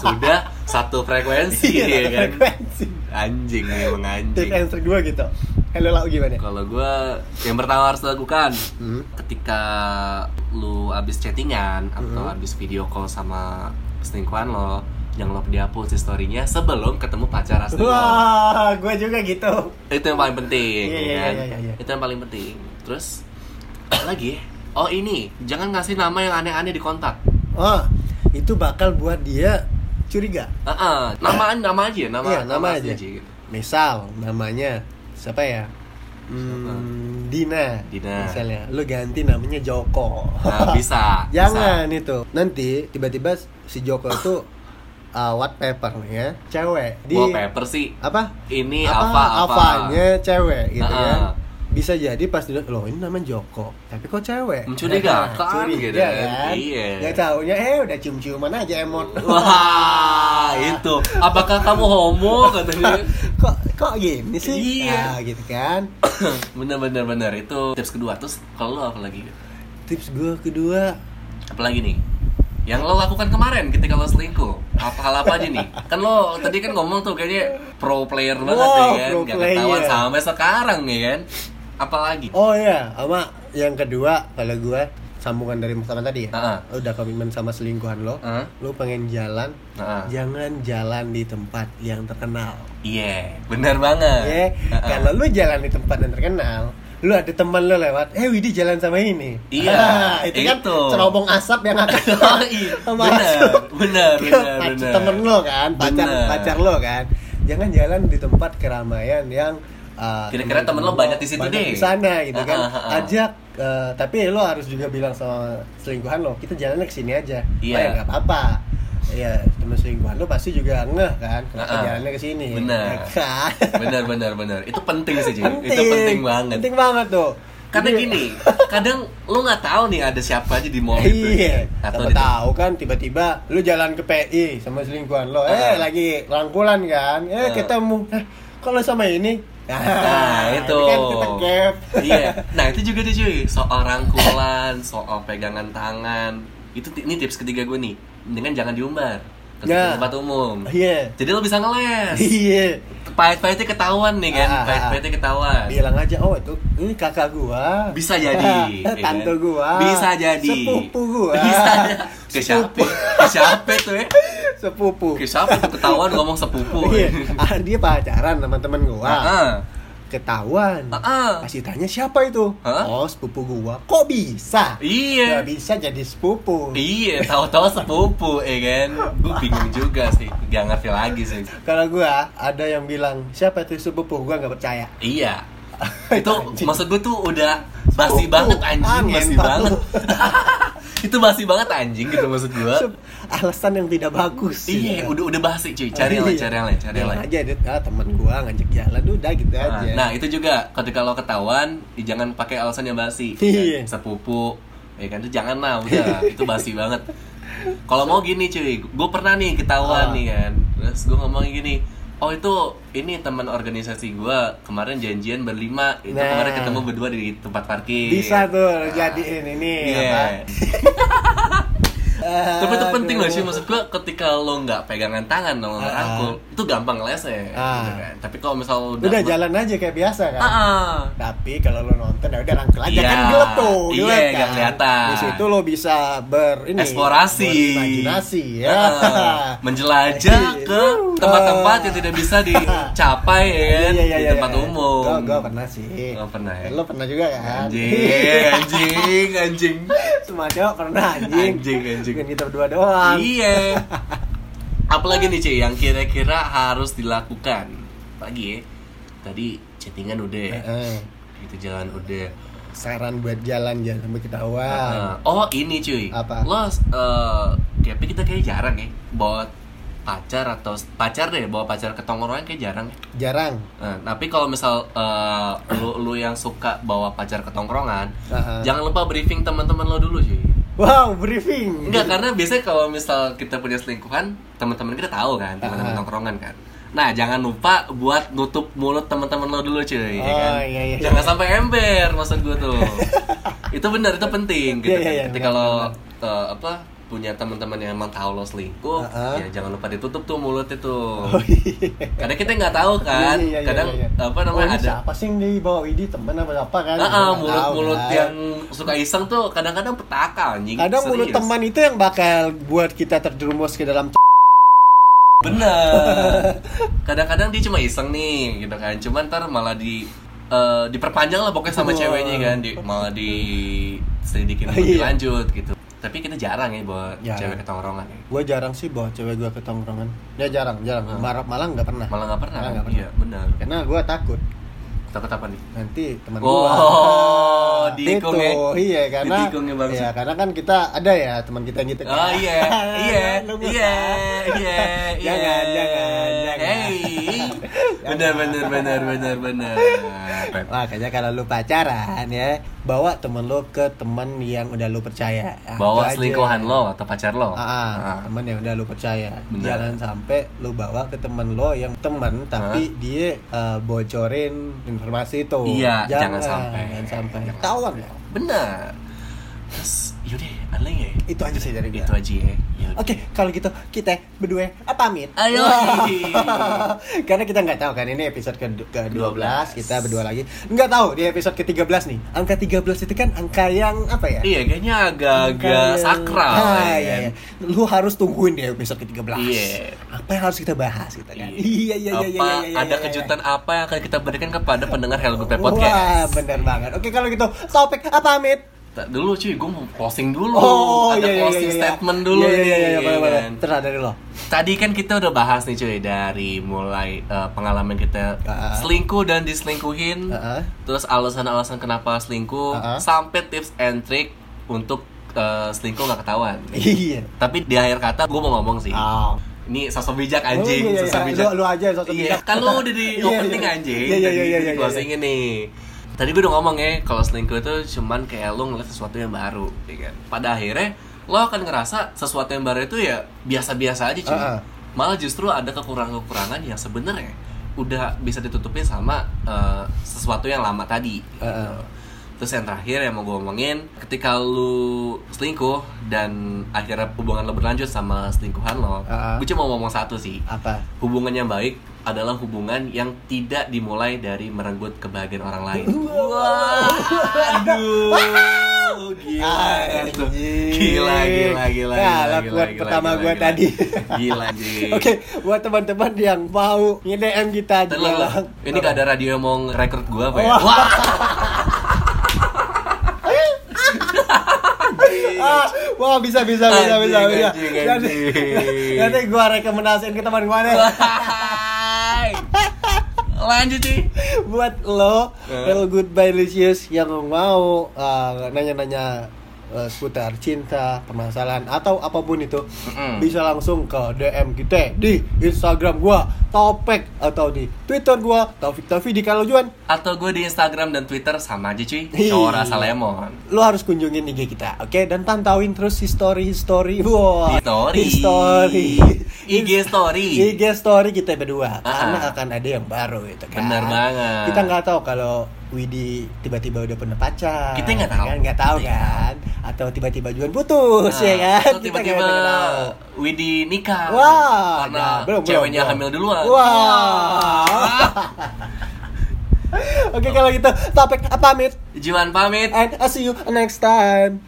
[0.00, 2.18] Sudah satu frekuensi Iya, ya kan?
[2.32, 4.48] frekuensi Anjing nih emang anjing.
[4.80, 5.26] gue gitu
[5.70, 6.92] Hello lau gimana Kalau gue
[7.42, 8.50] yang pertama harus dilakukan
[8.80, 9.02] hmm.
[9.18, 9.60] ketika
[10.50, 12.34] lu abis chattingan atau Mhm.
[12.34, 13.68] abis video call sama
[14.00, 14.80] selingkuhan lo,
[15.20, 19.52] jangan lupa dihapus historinya sebelum ketemu pacar asli wah gue juga gitu
[19.86, 21.32] Itu yang paling penting, Iya, ya iya, kan?
[21.32, 21.74] iya, iya, iya.
[21.76, 22.54] Itu yang paling penting.
[22.80, 23.06] Terus
[24.00, 24.40] lagi ya?
[24.72, 27.18] oh ini jangan ngasih nama yang aneh-aneh di kontak
[27.52, 27.82] Oh,
[28.30, 29.66] itu bakal buat dia
[30.06, 30.46] curiga.
[30.62, 31.02] Ah, ah.
[31.18, 32.94] nama nama aja nama Iya, nama asli aja.
[32.96, 33.26] gitu.
[33.50, 34.80] Misal namanya
[35.12, 35.66] siapa ya?
[36.30, 37.82] Hmm, Dina.
[37.90, 38.22] Dina.
[38.22, 40.30] Misalnya, lu ganti namanya Joko.
[40.40, 42.22] nah, bisa Jangan itu.
[42.30, 43.34] Nanti tiba-tiba
[43.66, 44.34] si Joko itu
[45.14, 46.92] uh, what paper nih ya, cewek.
[47.06, 47.16] Di...
[47.18, 48.30] wallpaper sih apa?
[48.50, 51.18] ini apa, apa apa apanya cewek gitu kan.
[51.18, 51.32] ah.
[51.70, 54.66] Bisa jadi pas dilihat loh ini namanya Joko, tapi kok cewek?
[54.66, 56.12] Mencurigakan Curiga gitu kan.
[56.18, 56.54] kan.
[56.58, 56.86] Iya.
[56.98, 59.08] Nggak taunya eh udah cium-ciuman aja emot.
[59.30, 63.06] wah itu apakah kamu homo katanya
[63.38, 64.82] kok kok gini sih?
[64.82, 65.14] Iya.
[65.14, 65.86] Nah, gitu kan.
[66.58, 69.22] bener bener bener itu tips kedua terus kalau lo apa lagi
[69.86, 70.94] Tips gue kedua,
[71.50, 71.98] apa lagi nih
[72.62, 76.60] yang lo lakukan kemarin ketika lo selingkuh apa hal apa aja nih kan lo tadi
[76.60, 80.98] kan ngomong tuh kayaknya pro player banget Wow, ya kan Gak ketahuan sampai sekarang ya
[81.06, 81.20] kan
[81.78, 84.82] apalagi oh iya, sama yang kedua kalau gue
[85.16, 86.30] sambungan dari pertama tadi ya.
[86.32, 88.48] Ah, Lu udah komitmen sama selingkuhan lo, Ah.
[88.56, 90.08] lu pengen jalan, Ah.
[90.08, 92.56] jangan jalan di tempat yang terkenal.
[92.80, 94.88] iya bener banget Ya, Ah, ah.
[94.88, 98.76] kalau lu jalan di tempat yang terkenal, lu ada teman lu lewat, eh Widi jalan
[98.76, 99.40] sama ini.
[99.48, 100.76] Iya, Ah, itu kan itu.
[100.92, 102.74] cerobong asap yang akan Oh, iya.
[103.72, 106.28] Bener, bener, bener, temen lo kan, pacar Bener.
[106.28, 107.04] pacar lo kan.
[107.48, 109.56] Jangan jalan di tempat keramaian yang
[109.96, 111.72] uh, Kira-kira temen lo banyak di situ banyak deh.
[111.72, 112.58] di sana gitu kan.
[112.58, 112.98] Ah, ah, ah.
[113.00, 117.40] Ajak uh, tapi lo harus juga bilang sama selingkuhan lo, kita jalannya ke sini aja.
[117.58, 117.74] Iya.
[117.74, 118.42] Oh, ya nggak apa-apa.
[119.10, 121.82] Ya, temen selingkuhan lo pasti juga ngeh kan, kenapa ah.
[121.82, 122.48] jalannya ke sini.
[122.54, 122.84] Bener.
[122.94, 123.50] Ya kan?
[123.82, 125.66] bener bener bener itu penting sih penting.
[125.66, 126.56] Itu penting banget.
[126.62, 127.30] Penting banget tuh.
[127.70, 128.34] Karena gini
[128.66, 131.70] kadang lo nggak tahu nih ada siapa aja di mall itu iya.
[131.86, 135.46] Atau tahu kan tiba-tiba lu jalan ke PI sama selingkuhan lo.
[135.46, 135.78] Eh Ah.
[135.78, 137.30] lagi rangkulan kan?
[137.30, 137.54] Eh Ah.
[137.54, 138.10] ketemu.
[138.10, 138.22] Eh
[138.58, 139.38] kalau sama ini?
[139.70, 140.78] Nah, itu.
[140.82, 141.74] kan kita gap.
[142.02, 142.28] Iya.
[142.58, 146.42] Nah itu juga tuh cuy soal rangkulan soal pegangan tangan.
[146.74, 147.94] Itu ini tips ketiga gue nih
[148.26, 149.18] dengan jangan diumbar.
[149.60, 149.92] Ke Ya.
[149.92, 150.64] tempat umum.
[150.72, 151.12] Iya.
[151.20, 152.16] Jadi lo bisa ngeles.
[152.16, 152.80] Iya.
[153.12, 154.48] Pahit-pahitnya ketahuan nih kan?
[154.48, 154.64] Ah, ah, ah.
[154.64, 155.64] pahit-pahitnya ketahuan.
[155.68, 157.92] Bilang aja oh itu ini kakak gua.
[157.92, 159.36] Bisa jadi, ya tante kan?
[159.36, 159.70] gua.
[159.84, 160.48] Bisa jadi.
[160.48, 161.36] sepupu gua.
[161.36, 161.72] Bisa
[162.32, 162.84] ke siapa?
[163.20, 164.06] Ke siapa tuh ya?
[164.56, 165.08] Sepupu.
[165.20, 167.12] Ke siapa tuh ketahuan ngomong sepupu iya.
[167.36, 169.12] ah, dia pacaran sama temen gua.
[169.12, 169.48] Heeh.
[170.10, 171.32] Ketahuan Heeh.
[171.40, 172.50] Pasti tanya siapa itu?
[172.60, 172.82] Hah?
[172.84, 173.78] Oh, sepupu gua.
[173.80, 174.74] Kok bisa?
[174.78, 175.38] Iya.
[175.38, 176.74] Gak bisa jadi sepupu.
[176.74, 178.88] Iya, tahu-tahu sepupu, ya kan?
[179.16, 181.40] Gue bingung juga sih, gak ngerti lagi sih.
[181.62, 184.90] Kalau gua ada yang bilang siapa itu sepupu, gua nggak percaya.
[184.98, 185.46] Iya,
[186.12, 186.66] itu Anjing.
[186.66, 188.32] maksud gue tuh udah basi Sepupu.
[188.32, 189.72] banget anjing, Ah, basi banget.
[191.06, 192.76] itu basi banget anjing gitu maksud gue.
[193.32, 194.66] Alasan yang tidak bagus.
[194.66, 195.88] Iya, udah udah basi cuy.
[195.88, 196.40] Cari yang lain, Iya.
[196.40, 197.18] cari yang lain, cari lain.
[197.20, 197.58] aja Dit.
[197.64, 199.92] ah, temen gua ngajak jalan udah gitu Nah, aja.
[199.94, 203.34] Nah, itu juga ketika lo ketahuan, jangan pakai alasan yang basi.
[203.36, 203.82] Iya.
[203.82, 204.58] Kan, Sepupu,
[204.96, 207.00] ya kan itu jangan lah, udah itu basi banget.
[207.84, 210.12] Kalau mau gini cuy, gue pernah nih ketahuan Ah.
[210.12, 211.84] nih kan, terus gue ngomong gini,
[212.16, 212.52] oh itu
[212.92, 216.24] ini teman organisasi gue kemarin janjian berlima, itu Nah.
[216.26, 218.10] kemarin ketemu berdua di tempat parkir.
[218.10, 220.22] bisa tuh jadiin ini apa?
[222.60, 225.98] Tapi itu penting loh sih maksud gua ketika lo nggak pegangan tangan lo nggak Ah.
[225.98, 227.82] rangkul itu gampang ngelesnya Ah.
[227.82, 228.14] gitu kan.
[228.20, 230.40] Tapi kalau misal udah Udah jalan aja kayak biasa kan.
[230.40, 230.92] Ah, ah.
[231.16, 233.02] Tapi kalau lo nonton ya udah rangkul aja Iya.
[233.06, 234.50] kan gelap tuh, Iya, gelap nggak kan.
[234.50, 235.06] kelihatan.
[235.06, 238.70] Di situ lo bisa ber ini Eksplorasi, berimajinasi ya.
[238.70, 240.82] Ah, menjelajah ke
[241.16, 244.60] tempat-tempat yang tidak bisa dicapai ya kan Iya, iya, di iya, tempat iya.
[244.62, 245.02] umum.
[245.02, 246.14] Gua, gua pernah sih.
[246.14, 246.68] Oh, pernah ya?
[246.70, 247.66] Lo pernah juga kan?
[247.66, 247.92] Anjing,
[248.50, 249.76] anjing, anjing.
[250.26, 251.52] Semua cowok pernah anjing.
[251.56, 252.09] Anjing, anjing.
[252.12, 253.16] Bukan kita berdua doang.
[253.18, 253.78] Iya.
[254.94, 257.70] Apalagi nih Ci yang kira-kira harus dilakukan
[258.18, 258.58] pagi ya.
[259.22, 260.94] Tadi chattingan udah, Heeh.
[261.46, 262.26] itu jalan udah.
[262.70, 264.70] Saran buat jalan jangan sampai ketahuan.
[264.70, 265.14] Heeh.
[265.26, 266.46] oh ini cuy, Apa?
[266.46, 267.48] lo eh
[267.82, 269.42] kayak kita kayak jarang ya bawa
[270.00, 272.96] pacar atau pacar deh bawa pacar ke tongkrongan kayak jarang ya.
[273.28, 273.60] Jarang.
[273.78, 278.60] Nah, tapi kalau misal eh, lu lu yang suka bawa pacar ke tongkrongan, Heeh.
[278.66, 280.40] jangan lupa briefing teman-teman lo dulu cuy.
[280.80, 281.86] Wow, briefing.
[281.86, 285.96] Enggak, karena biasanya kalau misal kita punya selingkuhan, teman-teman kita tahu kan, teman-teman Ah.
[285.98, 286.54] tongkrongan kan.
[286.90, 290.52] Nah, jangan lupa buat nutup mulut teman-teman lo dulu cuy, ya Oh, kan?
[290.64, 290.96] iya, iya.
[290.98, 292.80] Jangan sampai ember maksud gue tuh.
[293.76, 295.12] itu benar, itu penting gitu Iya, iya, kan.
[295.12, 295.90] iya, Ketika benar, lo benar.
[296.20, 296.72] eh, apa
[297.10, 299.36] punya teman-teman yang emang tahu lo selingkuh, Ah, ah.
[299.36, 301.26] ya jangan lupa ditutup tuh mulutnya tuh.
[301.26, 301.90] Oh, iya.
[302.14, 304.22] Kadang kita nggak tahu kan, Iya, iya, iya, kadang iya, iya.
[304.22, 306.96] apa Oh, namanya ini ada siapa sih yang dibawa Widi temen apa apa kan?
[306.96, 308.14] Ah, ah, Nggak tahu, mulut-mulut kan.
[308.14, 308.32] yang
[308.70, 310.78] suka iseng tuh kadang-kadang petaka anjing.
[310.78, 311.36] Kadang mulut Serius.
[311.36, 314.14] teman itu yang bakal buat kita terjerumus ke dalam
[315.40, 316.60] Bener.
[317.08, 318.94] Kadang-kadang dia cuma iseng nih, gitu kan.
[318.94, 320.04] Cuman ntar malah di
[320.46, 321.96] eh, diperpanjang lah pokoknya sama Wah.
[321.96, 323.30] ceweknya kan di malah di
[324.20, 324.76] selidikin Iya.
[324.76, 327.38] lebih lanjut gitu tapi kita jarang ya bawa Jarang.
[327.38, 328.06] cewek ke tongkrongan.
[328.26, 330.08] Gue jarang sih bawa cewek gue ke tongkrongan.
[330.40, 331.04] Ya jarang jarang.
[331.04, 331.20] Hmm.
[331.20, 332.06] malah malah nggak pernah.
[332.08, 332.98] Malah nggak pernah, Malah nggak pernah.
[332.98, 333.46] iya benar.
[333.60, 334.40] Karena gue takut
[335.10, 338.52] takut apa nih nanti teman Oh, gua diikung itu ya.
[338.76, 342.58] iya karena ya, iya karena kan kita ada ya teman kita gitu kan Oh iya,
[343.04, 343.92] iya, iya, iya,
[344.54, 344.78] iya.
[345.20, 346.58] Jangan, jangan, jangan.
[346.60, 347.50] Hey,
[348.02, 349.74] benar, benar, benar, benar, benar.
[350.66, 355.76] makanya kalau lu pacaran ya bawa temen lu ke teman yang udah lu percaya Ah,
[355.76, 357.52] Bawa selingkuhan lo atau pacar lo.
[357.52, 358.18] Ah, ah, Ah.
[358.24, 359.62] temen yang udah lu percaya Benar.
[359.62, 365.60] jangan sampai lu bawa ke temen lo yang temen tapi dia eh, bocorin informasi itu
[365.64, 366.82] Iya, jangan sampai.
[366.92, 368.92] jangan sampai Jangan ketahuan lo Benar.
[369.70, 371.10] Terus, yaudah, aneh ya.
[371.30, 372.54] itu aja sih dari gue Itu aja ya.
[372.98, 375.30] Oke, kalau gitu kita berdua ah, pamit.
[375.38, 375.62] Ayo.
[377.28, 379.78] Karena kita nggak tahu kan ini episode ke ke 12 12.
[379.78, 380.42] kita berdua lagi.
[380.66, 382.18] Nggak tahu di episode ke 13 nih.
[382.34, 384.40] Angka 13 itu kan angka yang apa ya?
[384.42, 386.54] Iya, kayaknya agak-agak sakral.
[386.58, 387.30] Ah, ya iya, iya.
[387.62, 389.38] Lu harus tungguin di episode ke 13.
[389.38, 389.94] Iya.
[390.10, 391.50] Apa yang harus kita bahas gitu kan?
[391.54, 393.54] Iya, iya, iya, iya, apa iya, iya, ada iya, kejutan iya.
[393.54, 396.34] apa yang akan kita berikan kepada pendengar Hello Wah, Podcast?
[396.34, 396.90] bener banget.
[396.98, 398.79] Oke, kalau gitu topik apa pamit?
[398.90, 400.50] Tak dulu cuy, gue mau closing dulu.
[400.52, 401.80] Oh, ada iya, iya, closing iya, iya.
[401.80, 402.66] statement dulu Iya, iya, nih.
[402.66, 403.50] iya, iya, kan?
[403.56, 404.12] Terserah dari lo.
[404.50, 408.74] Tadi kan kita udah bahas nih cuy dari mulai eh, pengalaman kita Ah.
[408.74, 410.66] selingkuh dan diselingkuhin, Ah.
[410.82, 412.98] terus alasan-alasan kenapa selingkuh, Ah.
[412.98, 414.34] sampai tips and trick
[414.66, 416.58] untuk eh, selingkuh nggak ketahuan.
[416.72, 417.22] Iya.
[417.36, 418.90] Tapi di akhir kata gue mau ngomong sih.
[418.90, 419.38] Oh.
[419.70, 421.28] Ini sosok bijak anjing, Oh, iya, iya, sosok iya.
[421.30, 421.44] bijak.
[421.46, 422.40] Lu- lu aja sosok Iya, bijak.
[422.42, 423.70] Kan lu udah di Iya, opening iya.
[423.70, 424.02] anjing.
[424.02, 425.46] Iya, iya, iya, iya, di iya, closingnya nih.
[426.20, 429.72] Tadi gue udah ngomong ya, kalau selingkuh itu cuman kayak lu ngeliat sesuatu yang baru,
[429.88, 430.14] ya kan?
[430.28, 430.92] Pada akhirnya
[431.24, 434.36] lo akan ngerasa sesuatu yang baru itu ya biasa-biasa aja cuy.
[434.36, 434.60] Ah, ah.
[434.92, 437.32] Malah justru ada kekurangan-kekurangan yang sebenarnya
[437.72, 441.24] udah bisa ditutupin sama eh, sesuatu yang lama tadi.
[441.24, 441.40] gitu.
[441.40, 441.80] Ah, ah.
[442.36, 445.80] Terus yang terakhir yang mau gue omongin, ketika lu selingkuh
[446.12, 449.40] dan akhirnya hubungan lo berlanjut sama selingkuhan lo, Ah.
[449.40, 450.44] gue cuma mau ngomong satu sih.
[450.44, 450.84] Apa?
[451.00, 455.86] Hubungan yang baik adalah hubungan yang tidak dimulai dari merenggut kebahagiaan orang lain.
[458.10, 459.68] Waduh, gila,
[460.04, 460.72] Anjing.
[460.72, 463.42] gila, gila, gila, Kalah gila, buat gila, pertama gila, gua gila.
[463.42, 463.66] tadi.
[464.16, 464.46] Gila.
[464.96, 468.10] Oke, buat teman-teman yang mau nge-DM kita lo,
[468.64, 470.48] Ini gak ada radio yang mau rekrut gua apa ya?
[470.48, 470.60] Wah.
[470.60, 470.88] Wah.
[475.40, 475.64] Ah,
[475.96, 477.48] wah bisa bisa bisa bisa bisa.
[477.88, 478.12] Nanti,
[479.00, 480.76] nanti gua rekomendasiin ke teman gua nih.
[483.40, 484.00] Lanjut sih.
[484.46, 485.64] buat lo Eh.
[485.66, 489.32] Real Goodbye Licious yang mau uh, nanya-nanya
[489.70, 493.18] uh, seputar cinta, permasalahan atau apa pun itu Mm-mm.
[493.18, 499.10] bisa langsung ke DM kita di Instagram gua Topek atau di Twitter gua Taufik Taufi
[499.10, 502.06] di kalau Juan Atau gue di Instagram dan Twitter sama aja cuy.
[502.08, 502.30] Iya.
[502.30, 503.30] Cowok rasa lemon.
[503.48, 505.00] lo harus kunjungin IG kita, oke?
[505.04, 507.98] Dan pantauin terus history history, wow, History.
[508.00, 508.90] history,
[509.46, 510.26] IG story.
[510.48, 512.06] IG story kita berdua, Ah.
[512.06, 513.58] karena akan ada yang baru itu kan.
[513.60, 514.44] Bener banget.
[514.46, 515.34] Kita nggak tahu kalau
[515.70, 517.78] Widi tiba-tiba udah punya pacar.
[517.78, 518.26] Kita nggak tahu.
[518.26, 519.34] Kan nggak tahu Kita kan?
[519.62, 521.78] Atau tiba-tiba Juan putus Nah, ya kan?
[521.78, 522.26] atau tiba-tiba.
[523.14, 524.10] Widi nikah.
[524.10, 525.90] Wah, karena nah, belum, ceweknya belum.
[525.94, 526.44] hamil duluan.
[526.50, 527.64] Wah.
[530.18, 532.74] Oke kalau gitu, topik pamit Juan pamit.
[532.74, 534.42] and I'll see you next time.